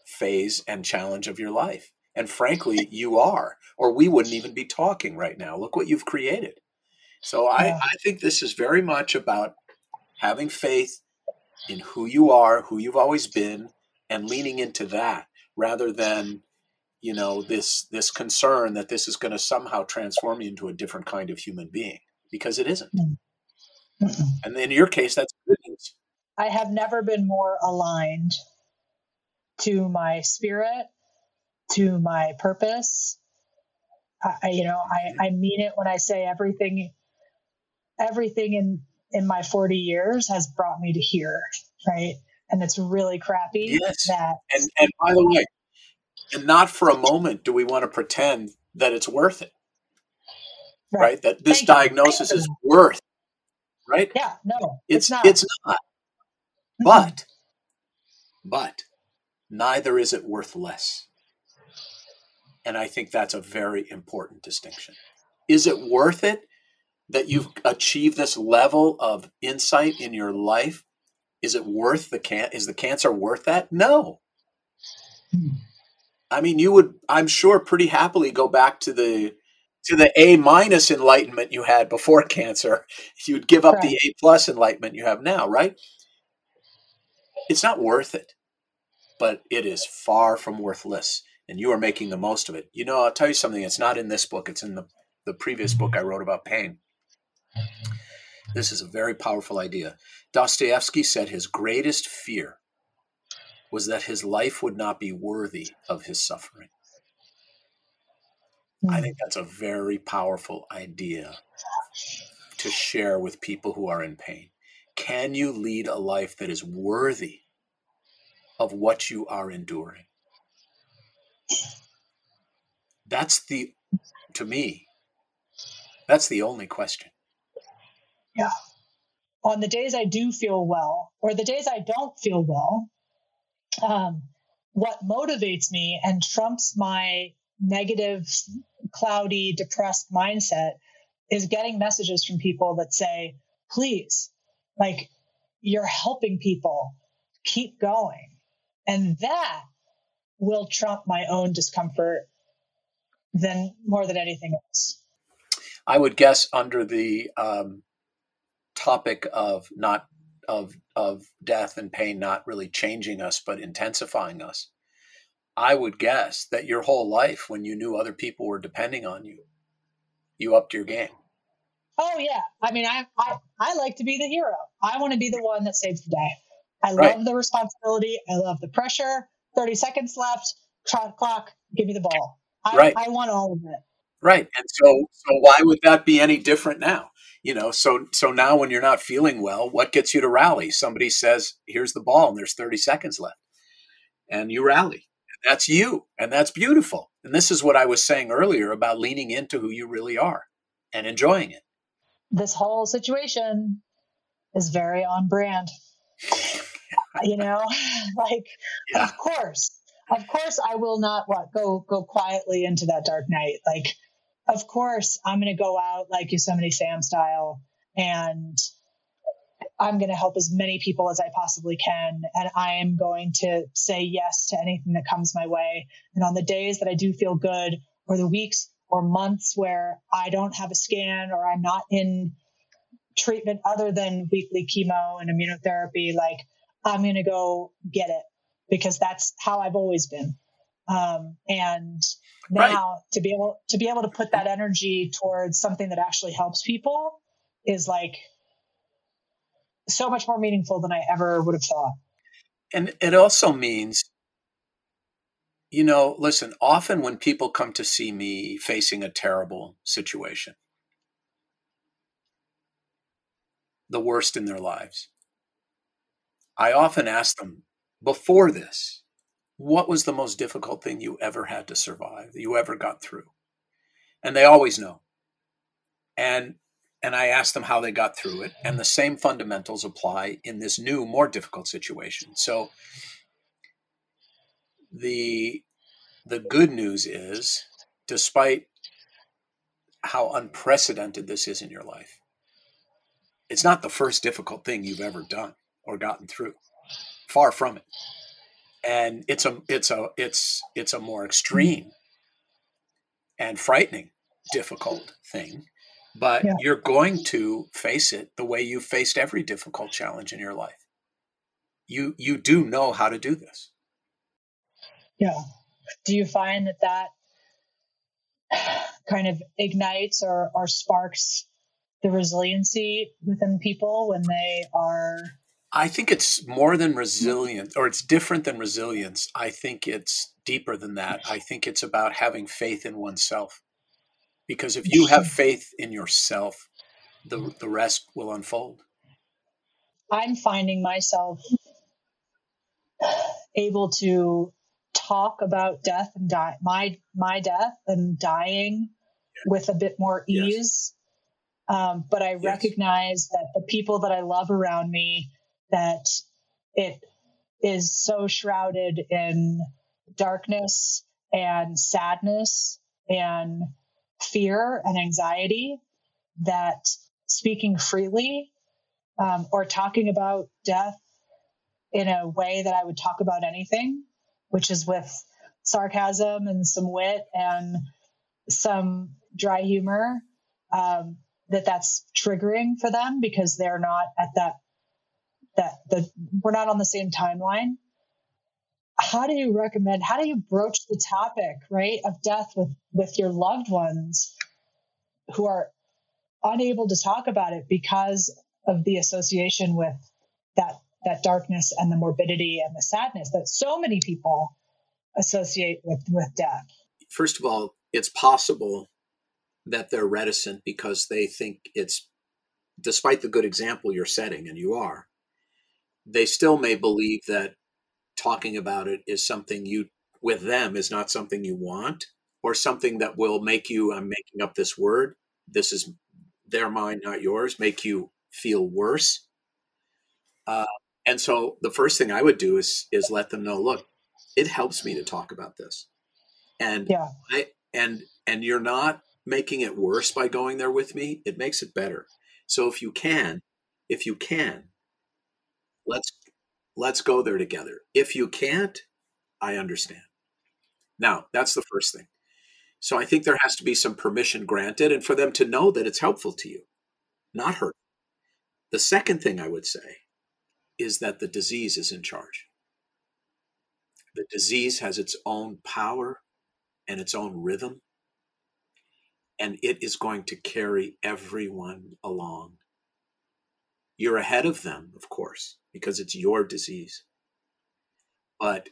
phase 0.05 0.63
and 0.67 0.85
challenge 0.85 1.27
of 1.27 1.39
your 1.39 1.51
life. 1.51 1.91
And 2.19 2.29
frankly, 2.29 2.87
you 2.91 3.17
are, 3.17 3.57
or 3.77 3.91
we 3.91 4.07
wouldn't 4.07 4.35
even 4.35 4.53
be 4.53 4.65
talking 4.65 5.17
right 5.17 5.37
now. 5.37 5.57
Look 5.57 5.75
what 5.75 5.87
you've 5.87 6.05
created. 6.05 6.59
So 7.21 7.47
I. 7.47 7.77
I 7.81 7.95
think 8.03 8.19
this 8.19 8.43
is 8.43 8.53
very 8.53 8.81
much 8.81 9.15
about 9.15 9.55
having 10.19 10.49
faith 10.49 11.01
in 11.67 11.79
who 11.79 12.05
you 12.05 12.29
are, 12.29 12.63
who 12.63 12.77
you've 12.77 12.95
always 12.95 13.25
been, 13.25 13.69
and 14.09 14.29
leaning 14.29 14.59
into 14.59 14.85
that 14.87 15.25
rather 15.57 15.91
than 15.91 16.43
you 17.01 17.13
know 17.13 17.41
this 17.41 17.87
this 17.91 18.11
concern 18.11 18.73
that 18.75 18.89
this 18.89 19.07
is 19.07 19.15
going 19.15 19.31
to 19.31 19.39
somehow 19.39 19.83
transform 19.83 20.41
you 20.41 20.49
into 20.49 20.67
a 20.67 20.73
different 20.73 21.05
kind 21.05 21.29
of 21.29 21.39
human 21.39 21.69
being 21.71 21.99
because 22.29 22.59
it 22.59 22.67
isn't 22.67 22.91
mm. 22.93 23.17
Mm-mm. 24.03 24.27
and 24.43 24.57
in 24.57 24.71
your 24.71 24.87
case 24.87 25.15
that's 25.15 25.33
good 25.47 25.57
news 25.65 25.93
I 26.39 26.47
have 26.47 26.71
never 26.71 27.01
been 27.01 27.27
more 27.27 27.57
aligned 27.61 28.31
to 29.59 29.89
my 29.89 30.21
spirit, 30.21 30.85
to 31.73 31.99
my 31.99 32.33
purpose. 32.39 33.17
I, 34.21 34.49
you 34.49 34.65
know, 34.65 34.77
I, 34.77 35.27
I 35.27 35.29
mean 35.29 35.61
it 35.61 35.73
when 35.75 35.87
I 35.87 35.97
say 35.97 36.25
everything, 36.25 36.91
everything 37.99 38.53
in, 38.53 38.81
in 39.11 39.27
my 39.27 39.43
40 39.43 39.77
years 39.77 40.27
has 40.29 40.47
brought 40.47 40.79
me 40.79 40.93
to 40.93 40.99
here. 40.99 41.41
Right. 41.87 42.15
And 42.49 42.61
it's 42.63 42.77
really 42.77 43.19
crappy 43.19 43.77
Yes. 43.79 44.07
that, 44.07 44.37
and 44.53 44.69
and 44.79 44.89
by 44.99 45.13
the 45.13 45.23
way 45.23 45.45
and 46.33 46.45
not 46.45 46.69
for 46.69 46.89
a 46.89 46.97
moment 46.97 47.43
do 47.43 47.53
we 47.53 47.63
want 47.63 47.83
to 47.83 47.87
pretend 47.87 48.49
that 48.75 48.93
it's 48.93 49.07
worth 49.07 49.41
it 49.41 49.53
right, 50.91 51.21
that 51.21 51.43
this 51.43 51.59
Thank 51.59 51.67
diagnosis 51.67 52.31
is 52.31 52.49
worth 52.63 52.99
right 53.87 54.11
yeah, 54.15 54.33
no, 54.45 54.79
it's 54.87 55.05
it's 55.05 55.09
not. 55.09 55.25
it's 55.25 55.45
not 55.65 55.77
but 56.79 57.25
but 58.43 58.83
neither 59.49 59.97
is 59.97 60.13
it 60.13 60.25
worth 60.25 60.55
less 60.55 61.07
and 62.69 62.77
i 62.77 62.85
think 62.85 63.09
that's 63.09 63.33
a 63.33 63.41
very 63.41 63.89
important 63.89 64.43
distinction. 64.43 64.93
Is 65.47 65.65
it 65.65 65.89
worth 65.89 66.23
it 66.23 66.41
that 67.09 67.27
you've 67.27 67.47
achieved 67.65 68.15
this 68.15 68.37
level 68.37 68.95
of 68.99 69.31
insight 69.41 69.99
in 69.99 70.13
your 70.13 70.31
life? 70.31 70.83
Is 71.41 71.55
it 71.55 71.65
worth 71.65 72.11
the 72.11 72.19
can 72.19 72.49
is 72.53 72.67
the 72.67 72.75
cancer 72.75 73.11
worth 73.11 73.45
that? 73.45 73.71
No. 73.71 74.19
I 76.29 76.41
mean 76.41 76.59
you 76.59 76.71
would 76.71 76.93
i'm 77.09 77.25
sure 77.25 77.59
pretty 77.59 77.87
happily 77.87 78.29
go 78.29 78.47
back 78.47 78.79
to 78.81 78.93
the 78.93 79.33
to 79.85 79.95
the 79.95 80.11
a 80.15 80.37
minus 80.37 80.91
enlightenment 80.91 81.51
you 81.51 81.63
had 81.63 81.89
before 81.89 82.21
cancer. 82.39 82.85
You'd 83.27 83.47
give 83.47 83.65
up 83.65 83.81
the 83.81 83.95
a 83.95 84.13
plus 84.19 84.47
enlightenment 84.47 84.93
you 84.93 85.05
have 85.05 85.23
now 85.23 85.47
right? 85.47 85.75
It's 87.49 87.63
not 87.63 87.81
worth 87.81 88.13
it 88.13 88.33
but 89.19 89.41
it 89.49 89.65
is 89.65 89.85
far 89.85 90.37
from 90.37 90.59
worthless 90.59 91.23
and 91.49 91.59
you 91.59 91.71
are 91.71 91.79
making 91.79 92.09
the 92.11 92.17
most 92.17 92.49
of 92.49 92.55
it 92.55 92.69
you 92.73 92.85
know 92.85 93.05
i'll 93.05 93.13
tell 93.13 93.29
you 93.29 93.35
something 93.35 93.63
it's 93.63 93.79
not 93.79 93.97
in 93.99 94.09
this 94.09 94.27
book 94.27 94.49
it's 94.49 94.63
in 94.63 94.75
the 94.75 94.87
the 95.27 95.35
previous 95.35 95.75
book 95.75 95.97
i 95.97 96.01
wrote 96.01 96.23
about 96.23 96.45
pain 96.45 96.79
this 98.55 98.71
is 98.71 98.81
a 98.81 98.87
very 98.87 99.15
powerful 99.15 99.59
idea 99.59 99.97
dostoevsky 100.33 101.03
said 101.03 101.29
his 101.29 101.47
greatest 101.47 102.07
fear 102.07 102.57
was 103.71 103.87
that 103.87 104.03
his 104.03 104.23
life 104.25 104.63
would 104.63 104.77
not 104.77 104.99
be 104.99 105.11
worthy 105.13 105.69
of 105.89 106.05
his 106.05 106.25
suffering 106.25 106.69
I 108.89 108.99
Mm. 108.99 109.03
think 109.03 109.17
that's 109.19 109.35
a 109.37 109.43
very 109.43 109.99
powerful 109.99 110.67
idea 110.71 111.39
to 112.59 112.69
share 112.71 113.19
with 113.19 113.41
people 113.41 113.73
who 113.73 113.87
are 113.89 114.03
in 114.03 114.17
pain. 114.17 114.51
Can 114.95 115.35
you 115.35 115.51
lead 115.53 115.87
a 115.87 115.95
life 115.95 116.37
that 116.37 116.49
is 116.49 116.63
worthy 116.63 117.41
of 118.59 118.73
what 118.73 119.09
you 119.11 119.27
are 119.27 119.51
enduring? 119.51 120.05
That's 123.07 123.45
the, 123.45 123.73
to 124.33 124.45
me, 124.45 124.85
that's 126.07 126.27
the 126.27 126.43
only 126.43 126.67
question. 126.67 127.09
Yeah. 128.35 128.51
On 129.43 129.59
the 129.59 129.67
days 129.67 129.95
I 129.95 130.05
do 130.05 130.31
feel 130.31 130.65
well, 130.65 131.11
or 131.21 131.33
the 131.33 131.43
days 131.43 131.67
I 131.67 131.79
don't 131.79 132.17
feel 132.19 132.43
well, 132.43 132.89
um, 133.85 134.23
what 134.73 134.99
motivates 135.03 135.71
me 135.71 135.99
and 136.03 136.21
trumps 136.21 136.75
my 136.77 137.33
negative, 137.59 138.27
cloudy, 138.91 139.53
depressed 139.53 140.11
mindset 140.11 140.73
is 141.29 141.47
getting 141.47 141.79
messages 141.79 142.25
from 142.25 142.37
people 142.37 142.75
that 142.75 142.93
say, 142.93 143.35
please, 143.71 144.31
like, 144.77 145.09
you're 145.61 145.85
helping 145.85 146.39
people, 146.39 146.95
keep 147.43 147.79
going. 147.79 148.31
And 148.87 149.17
that 149.19 149.61
will 150.39 150.67
trump 150.67 151.01
my 151.07 151.25
own 151.29 151.53
discomfort 151.53 152.21
than 153.33 153.75
more 153.85 154.07
than 154.07 154.17
anything 154.17 154.53
else. 154.53 155.01
I 155.87 155.97
would 155.97 156.17
guess 156.17 156.47
under 156.53 156.85
the 156.85 157.31
um, 157.37 157.83
topic 158.75 159.27
of 159.33 159.67
not 159.75 160.07
of 160.47 160.73
of 160.95 161.23
death 161.43 161.77
and 161.77 161.91
pain 161.91 162.19
not 162.19 162.47
really 162.47 162.67
changing 162.67 163.21
us 163.21 163.41
but 163.45 163.59
intensifying 163.59 164.41
us. 164.41 164.69
I 165.57 165.75
would 165.75 165.99
guess 165.99 166.47
that 166.51 166.65
your 166.65 166.81
whole 166.81 167.09
life, 167.09 167.45
when 167.49 167.65
you 167.65 167.75
knew 167.75 167.95
other 167.97 168.13
people 168.13 168.47
were 168.47 168.59
depending 168.59 169.05
on 169.05 169.25
you, 169.25 169.43
you 170.37 170.55
upped 170.55 170.73
your 170.73 170.85
game. 170.85 171.09
Oh 171.97 172.17
yeah. 172.19 172.41
I 172.63 172.71
mean, 172.71 172.85
I, 172.85 173.05
I, 173.17 173.37
I 173.59 173.75
like 173.75 173.97
to 173.97 174.03
be 174.05 174.17
the 174.17 174.27
hero. 174.27 174.55
I 174.81 174.99
want 174.99 175.13
to 175.13 175.19
be 175.19 175.29
the 175.29 175.41
one 175.41 175.65
that 175.65 175.75
saves 175.75 176.05
the 176.05 176.11
day. 176.11 176.31
I 176.83 176.93
Right. 176.95 177.15
love 177.15 177.25
the 177.25 177.35
responsibility. 177.35 178.19
I 178.29 178.35
love 178.35 178.61
the 178.61 178.69
pressure. 178.69 179.27
30 179.55 179.75
seconds 179.75 180.15
left. 180.17 180.53
Shot 180.87 181.17
clock. 181.17 181.51
Give 181.75 181.87
me 181.87 181.93
the 181.93 182.01
ball. 182.01 182.39
I, 182.63 182.75
Right. 182.75 182.93
I 182.97 183.09
want 183.09 183.29
all 183.29 183.53
of 183.53 183.59
it. 183.63 183.79
Right. 184.21 184.47
And 184.57 184.65
so 184.67 185.05
so 185.11 185.35
why 185.39 185.57
would 185.61 185.79
that 185.83 186.05
be 186.05 186.19
any 186.19 186.37
different 186.37 186.79
now? 186.79 187.11
You 187.41 187.53
know, 187.53 187.71
so 187.71 188.07
so 188.11 188.31
now 188.31 188.57
when 188.57 188.69
you're 188.69 188.81
not 188.81 188.99
feeling 188.99 189.41
well, 189.41 189.69
what 189.69 189.93
gets 189.93 190.13
you 190.13 190.19
to 190.21 190.27
rally? 190.27 190.71
Somebody 190.71 191.09
says, 191.09 191.53
"Here's 191.65 191.93
the 191.93 192.01
ball," 192.01 192.29
and 192.29 192.37
there's 192.37 192.53
30 192.53 192.75
seconds 192.75 193.19
left. 193.19 193.37
And 194.29 194.51
you 194.51 194.63
rally. 194.63 195.07
And 195.29 195.51
that's 195.51 195.69
you, 195.69 196.07
and 196.19 196.33
that's 196.33 196.51
beautiful. 196.51 197.11
And 197.23 197.33
this 197.33 197.49
is 197.49 197.63
what 197.63 197.77
I 197.77 197.85
was 197.85 198.03
saying 198.03 198.29
earlier 198.29 198.71
about 198.71 198.99
leaning 198.99 199.31
into 199.31 199.59
who 199.59 199.69
you 199.69 199.87
really 199.87 200.17
are 200.17 200.43
and 200.91 201.07
enjoying 201.07 201.51
it. 201.51 201.63
This 202.29 202.53
whole 202.53 202.85
situation 202.85 203.81
is 204.53 204.69
very 204.69 205.05
on 205.05 205.27
brand. 205.27 205.69
You 207.23 207.37
know, 207.37 207.63
like, 208.17 208.45
Yeah. 208.93 209.03
of 209.05 209.17
course, 209.17 209.71
of 210.11 210.27
course, 210.27 210.59
I 210.67 210.75
will 210.75 210.99
not 210.99 211.23
what 211.27 211.51
go 211.53 211.85
go 211.87 212.03
quietly 212.03 212.65
into 212.65 212.87
that 212.87 213.05
dark 213.05 213.25
night. 213.29 213.59
Like, 213.65 213.95
of 214.47 214.67
course, 214.67 215.19
I'm 215.25 215.39
going 215.39 215.55
to 215.55 215.61
go 215.61 215.77
out 215.77 216.07
like 216.09 216.31
Yosemite 216.31 216.71
Sam 216.71 217.01
style, 217.01 217.61
and 217.95 218.57
I'm 219.79 219.97
going 219.97 220.09
to 220.09 220.15
help 220.15 220.35
as 220.37 220.49
many 220.51 220.79
people 220.83 221.09
as 221.09 221.19
I 221.19 221.29
possibly 221.33 221.77
can, 221.77 222.21
and 222.33 222.49
I 222.55 222.75
am 222.75 222.97
going 222.97 223.33
to 223.37 223.65
say 223.73 224.01
yes 224.01 224.47
to 224.47 224.59
anything 224.59 224.93
that 224.93 225.03
comes 225.09 225.33
my 225.35 225.47
way. 225.47 225.87
And 226.15 226.23
on 226.23 226.33
the 226.33 226.43
days 226.43 226.79
that 226.79 226.89
I 226.89 226.95
do 226.95 227.13
feel 227.13 227.35
good, 227.35 227.77
or 228.07 228.17
the 228.17 228.27
weeks 228.27 228.69
or 228.89 229.03
months 229.03 229.53
where 229.55 229.99
I 230.11 230.29
don't 230.29 230.55
have 230.55 230.71
a 230.71 230.75
scan 230.75 231.29
or 231.31 231.47
I'm 231.47 231.61
not 231.61 231.83
in 231.91 232.33
treatment 233.17 233.61
other 233.63 233.91
than 233.91 234.27
weekly 234.31 234.65
chemo 234.65 235.21
and 235.21 235.29
immunotherapy, 235.29 236.15
like 236.15 236.39
I'm 236.85 237.03
going 237.03 237.15
to 237.15 237.23
go 237.23 237.71
get 237.91 238.09
it 238.09 238.23
because 238.69 238.99
that's 238.99 239.33
how 239.39 239.59
I've 239.59 239.75
always 239.75 240.07
been. 240.07 240.35
Um, 240.87 241.37
and 241.47 242.01
now 242.49 243.03
to 243.13 243.21
be 243.21 243.33
able 243.33 243.59
to 243.69 243.77
be 243.77 243.89
able 243.89 244.03
to 244.03 244.09
put 244.09 244.31
that 244.31 244.47
energy 244.47 245.11
towards 245.21 245.59
something 245.59 245.89
that 245.89 245.99
actually 245.99 246.33
helps 246.33 246.63
people 246.63 247.21
is 247.65 247.87
like 247.87 248.15
so 249.89 250.09
much 250.09 250.27
more 250.27 250.39
meaningful 250.39 250.81
than 250.81 250.91
I 250.91 251.01
ever 251.11 251.43
would 251.43 251.55
have 251.55 251.63
thought. 251.63 251.93
And 252.73 252.93
it 253.01 253.13
also 253.13 253.53
means 253.53 254.03
You 255.71 255.83
know, 255.83 256.15
listen, 256.17 256.53
often 256.61 257.01
when 257.01 257.17
people 257.17 257.49
come 257.49 257.73
to 257.73 257.83
see 257.83 258.11
me 258.11 258.57
facing 258.57 259.03
a 259.03 259.09
terrible 259.09 259.75
situation, 259.83 260.55
the 263.89 263.99
worst 263.99 264.37
in 264.37 264.45
their 264.45 264.59
lives, 264.59 265.09
I 266.59 266.73
often 266.73 267.07
ask 267.07 267.37
them 267.37 267.63
before 268.03 268.51
this, 268.51 269.01
what 269.55 269.87
was 269.87 270.03
the 270.03 270.13
most 270.13 270.37
difficult 270.37 270.83
thing 270.83 270.99
you 270.99 271.17
ever 271.21 271.45
had 271.45 271.67
to 271.69 271.75
survive, 271.75 272.33
that 272.33 272.41
you 272.41 272.57
ever 272.57 272.75
got 272.75 273.01
through? 273.01 273.31
And 274.21 274.35
they 274.35 274.43
always 274.43 274.77
know. 274.77 274.99
And 276.17 276.55
and 277.01 277.15
I 277.15 277.27
ask 277.27 277.53
them 277.53 277.63
how 277.63 277.79
they 277.79 277.93
got 277.93 278.17
through 278.17 278.41
it. 278.41 278.51
And 278.61 278.77
the 278.77 278.83
same 278.83 279.15
fundamentals 279.15 279.85
apply 279.85 280.39
in 280.43 280.59
this 280.59 280.77
new, 280.77 281.05
more 281.05 281.29
difficult 281.29 281.69
situation. 281.69 282.35
So 282.35 282.71
the 284.91 285.63
the 286.25 286.39
good 286.39 286.71
news 286.71 287.05
is, 287.05 287.63
despite 288.05 288.65
how 290.03 290.31
unprecedented 290.31 291.27
this 291.27 291.47
is 291.47 291.61
in 291.61 291.69
your 291.69 291.83
life, 291.83 292.19
it's 293.49 293.63
not 293.63 293.81
the 293.81 293.89
first 293.89 294.21
difficult 294.23 294.65
thing 294.65 294.83
you've 294.83 294.99
ever 294.99 295.23
done 295.29 295.55
or 295.83 295.97
gotten 295.97 296.27
through. 296.27 296.53
Far 297.27 297.51
from 297.51 297.77
it. 297.77 297.83
And 298.83 299.25
it's 299.27 299.45
a 299.45 299.61
it's 299.67 299.91
a 299.91 300.09
it's 300.17 300.61
it's 300.75 300.93
a 300.93 300.99
more 300.99 301.25
extreme 301.25 301.91
and 303.37 303.59
frightening 303.59 304.11
difficult 304.53 305.13
thing 305.31 305.65
but 306.15 306.43
yeah. 306.43 306.53
you're 306.59 306.75
going 306.75 307.23
to 307.23 307.65
face 307.73 308.13
it 308.13 308.31
the 308.35 308.45
way 308.45 308.61
you 308.61 308.79
faced 308.79 309.17
every 309.17 309.43
difficult 309.43 309.91
challenge 309.91 310.33
in 310.33 310.39
your 310.39 310.53
life 310.53 310.85
you 311.87 312.15
you 312.17 312.37
do 312.37 312.65
know 312.65 312.91
how 312.91 313.09
to 313.09 313.19
do 313.19 313.35
this 313.35 313.71
yeah 315.19 315.41
do 316.05 316.15
you 316.15 316.25
find 316.25 316.67
that 316.67 316.79
that 316.81 317.09
kind 319.09 319.27
of 319.27 319.41
ignites 319.57 320.23
or, 320.23 320.49
or 320.53 320.67
sparks 320.67 321.47
the 322.01 322.09
resiliency 322.09 323.11
within 323.25 323.59
people 323.59 324.09
when 324.09 324.21
they 324.21 324.63
are 324.73 325.17
i 325.73 325.87
think 325.87 326.11
it's 326.11 326.47
more 326.47 326.77
than 326.77 326.95
resilient 326.95 327.73
or 327.75 327.87
it's 327.87 328.01
different 328.01 328.43
than 328.43 328.57
resilience. 328.57 329.29
I 329.35 329.49
think 329.49 329.87
it's 329.87 330.33
deeper 330.45 330.75
than 330.75 330.95
that. 330.95 331.21
I 331.29 331.39
think 331.39 331.67
it's 331.67 331.83
about 331.83 332.13
having 332.13 332.47
faith 332.47 332.85
in 332.85 332.97
oneself. 332.97 333.61
Because 334.47 334.75
if 334.75 334.91
you 334.91 335.05
have 335.05 335.27
faith 335.27 335.69
in 335.77 335.91
yourself 335.91 336.69
the 337.25 337.53
the 337.59 337.69
rest 337.69 338.07
will 338.15 338.33
unfold. 338.33 338.81
I'm 340.11 340.35
finding 340.35 340.81
myself 340.81 341.39
able 343.55 343.89
to 343.99 344.53
talk 344.93 345.41
about 345.41 345.83
death 345.83 346.11
and 346.15 346.29
die 346.29 346.57
my 346.61 346.97
my 347.15 347.39
death 347.39 347.73
and 347.87 348.17
dying 348.17 348.89
with 349.45 349.69
a 349.69 349.73
bit 349.73 349.95
more 349.99 350.23
ease. 350.27 350.93
Yes. 351.69 351.77
um, 351.77 352.05
but 352.09 352.21
i 352.21 352.31
yes. 352.31 352.43
recognize 352.43 353.29
that 353.31 353.47
the 353.53 353.61
people 353.61 353.99
that 353.99 354.11
i 354.11 354.21
love 354.21 354.51
around 354.51 354.91
me 354.91 355.31
that 355.71 356.05
it 356.75 356.99
is 357.61 357.97
so 357.97 358.27
shrouded 358.27 358.99
in 359.09 359.59
darkness 360.15 361.03
and 361.31 361.77
sadness 361.77 362.79
and 363.07 363.63
fear 364.21 364.81
and 364.83 364.97
anxiety 364.97 365.77
that 366.41 366.87
speaking 367.27 367.77
freely 367.77 368.51
um, 369.17 369.47
or 369.51 369.65
talking 369.65 370.09
about 370.09 370.49
death 370.65 370.97
in 371.91 372.07
a 372.07 372.27
way 372.27 372.63
that 372.63 372.73
I 372.73 372.85
would 372.85 372.97
talk 372.97 373.17
about 373.19 373.43
anything, 373.43 374.03
which 374.49 374.71
is 374.71 374.85
with 374.85 375.11
sarcasm 375.63 376.47
and 376.47 376.65
some 376.65 376.91
wit 376.91 377.21
and 377.33 377.77
some 378.49 379.15
dry 379.35 379.61
humor, 379.61 380.21
um, 380.71 381.17
that 381.49 381.65
that's 381.65 382.05
triggering 382.15 382.79
for 382.79 382.91
them 382.91 383.19
because 383.21 383.57
they're 383.57 383.79
not 383.79 384.05
at 384.17 384.29
that 384.35 384.53
that 385.57 385.73
we're 386.41 386.51
not 386.51 386.69
on 386.69 386.77
the 386.77 386.85
same 386.85 387.09
timeline 387.11 387.75
how 388.99 389.27
do 389.27 389.33
you 389.33 389.57
recommend 389.57 390.03
how 390.03 390.21
do 390.21 390.27
you 390.27 390.35
broach 390.35 390.85
the 390.87 391.01
topic 391.09 391.55
right 391.69 391.99
of 392.05 392.21
death 392.21 392.51
with 392.55 392.69
with 392.91 393.17
your 393.17 393.31
loved 393.31 393.69
ones 393.69 394.35
who 395.35 395.47
are 395.47 395.69
unable 396.43 396.87
to 396.87 396.97
talk 397.01 397.27
about 397.27 397.53
it 397.53 397.65
because 397.69 398.35
of 398.67 398.83
the 398.83 398.97
association 398.97 399.75
with 399.75 399.95
that 400.57 400.73
that 401.05 401.23
darkness 401.23 401.73
and 401.77 401.91
the 401.91 401.95
morbidity 401.95 402.61
and 402.65 402.75
the 402.75 402.81
sadness 402.81 403.31
that 403.31 403.47
so 403.47 403.79
many 403.79 404.01
people 404.03 404.55
associate 405.17 405.79
with 405.83 406.03
with 406.09 406.29
death? 406.35 406.65
First 407.09 407.39
of 407.39 407.45
all 407.45 407.75
it's 407.93 408.09
possible 408.09 408.89
that 409.65 409.89
they're 409.89 410.05
reticent 410.05 410.63
because 410.65 411.07
they 411.09 411.25
think 411.25 411.59
it's 411.73 412.07
despite 412.79 413.21
the 413.21 413.27
good 413.27 413.45
example 413.45 413.93
you're 413.93 414.05
setting 414.05 414.47
and 414.47 414.57
you 414.57 414.73
are 414.73 415.08
they 416.11 416.25
still 416.25 416.57
may 416.57 416.75
believe 416.75 417.21
that 417.27 417.55
talking 418.17 418.57
about 418.57 418.87
it 418.87 419.01
is 419.07 419.25
something 419.25 419.65
you 419.65 419.85
with 420.21 420.41
them 420.41 420.75
is 420.75 420.91
not 420.91 421.09
something 421.09 421.45
you 421.45 421.55
want 421.55 422.05
or 422.43 422.53
something 422.53 422.97
that 422.97 423.17
will 423.17 423.41
make 423.41 423.69
you 423.69 423.93
i'm 423.93 424.09
making 424.09 424.41
up 424.41 424.55
this 424.55 424.77
word. 424.77 425.15
This 425.47 425.71
is 425.71 425.91
their 426.47 426.69
mind 426.69 427.01
not 427.03 427.21
yours 427.21 427.59
make 427.59 427.85
you 427.85 428.11
feel 428.31 428.67
worse. 428.67 429.27
Uh, 430.45 430.65
and 431.05 431.21
so 431.21 431.57
the 431.61 431.71
first 431.71 431.97
thing 431.97 432.11
i 432.11 432.21
would 432.21 432.37
do 432.37 432.57
is 432.57 432.87
is 432.91 433.11
let 433.11 433.29
them 433.29 433.43
know 433.43 433.61
look 433.61 433.85
it 434.35 434.47
helps 434.47 434.85
me 434.85 434.95
to 434.95 435.03
talk 435.03 435.31
about 435.31 435.57
this. 435.57 435.87
And 436.59 436.87
yeah. 436.89 437.07
I, 437.31 437.47
and 437.73 438.03
and 438.27 438.43
you're 438.43 438.59
not 438.59 439.01
making 439.25 439.61
it 439.61 439.77
worse 439.77 440.11
by 440.11 440.27
going 440.27 440.57
there 440.57 440.71
with 440.71 440.95
me. 440.95 441.21
It 441.25 441.37
makes 441.37 441.61
it 441.61 441.73
better. 441.73 442.07
So 442.47 442.67
if 442.67 442.81
you 442.81 442.91
can 442.91 443.41
if 443.89 444.05
you 444.05 444.15
can 444.15 444.68
let's 445.89 446.11
let's 446.77 447.01
go 447.01 447.21
there 447.21 447.37
together. 447.37 447.81
If 447.93 448.15
you 448.15 448.29
can't, 448.29 448.79
I 449.41 449.55
understand. 449.55 450.01
Now, 450.99 451.25
that's 451.33 451.53
the 451.53 451.63
first 451.71 451.93
thing. 451.95 452.07
So 452.79 452.97
I 452.99 453.05
think 453.05 453.23
there 453.23 453.37
has 453.41 453.55
to 453.57 453.63
be 453.63 453.75
some 453.75 453.95
permission 453.95 454.45
granted 454.45 454.91
and 454.91 455.03
for 455.03 455.15
them 455.15 455.31
to 455.33 455.45
know 455.45 455.71
that 455.71 455.87
it's 455.87 455.99
helpful 455.99 456.33
to 456.33 456.49
you, 456.49 456.63
not 457.33 457.55
hurt. 457.55 457.75
The 458.71 458.79
second 458.79 459.21
thing 459.21 459.39
I 459.39 459.49
would 459.49 459.65
say 459.65 459.97
is 460.77 460.99
that 460.99 461.19
the 461.19 461.27
disease 461.27 461.77
is 461.77 461.91
in 461.91 462.03
charge. 462.03 462.47
The 464.15 464.25
disease 464.31 464.79
has 464.79 464.97
its 464.97 465.15
own 465.25 465.59
power 465.65 466.21
and 466.87 466.99
its 466.99 467.15
own 467.15 467.41
rhythm, 467.41 467.81
and 469.39 469.57
it 469.61 469.79
is 469.81 469.95
going 469.95 470.23
to 470.25 470.35
carry 470.35 470.95
everyone 471.03 471.97
along. 472.03 472.58
You're 473.99 474.15
ahead 474.15 474.45
of 474.45 474.61
them, 474.61 474.93
of 474.95 475.09
course, 475.09 475.57
because 475.73 475.99
it's 475.99 476.15
your 476.15 476.45
disease. 476.45 477.03
But 478.39 478.69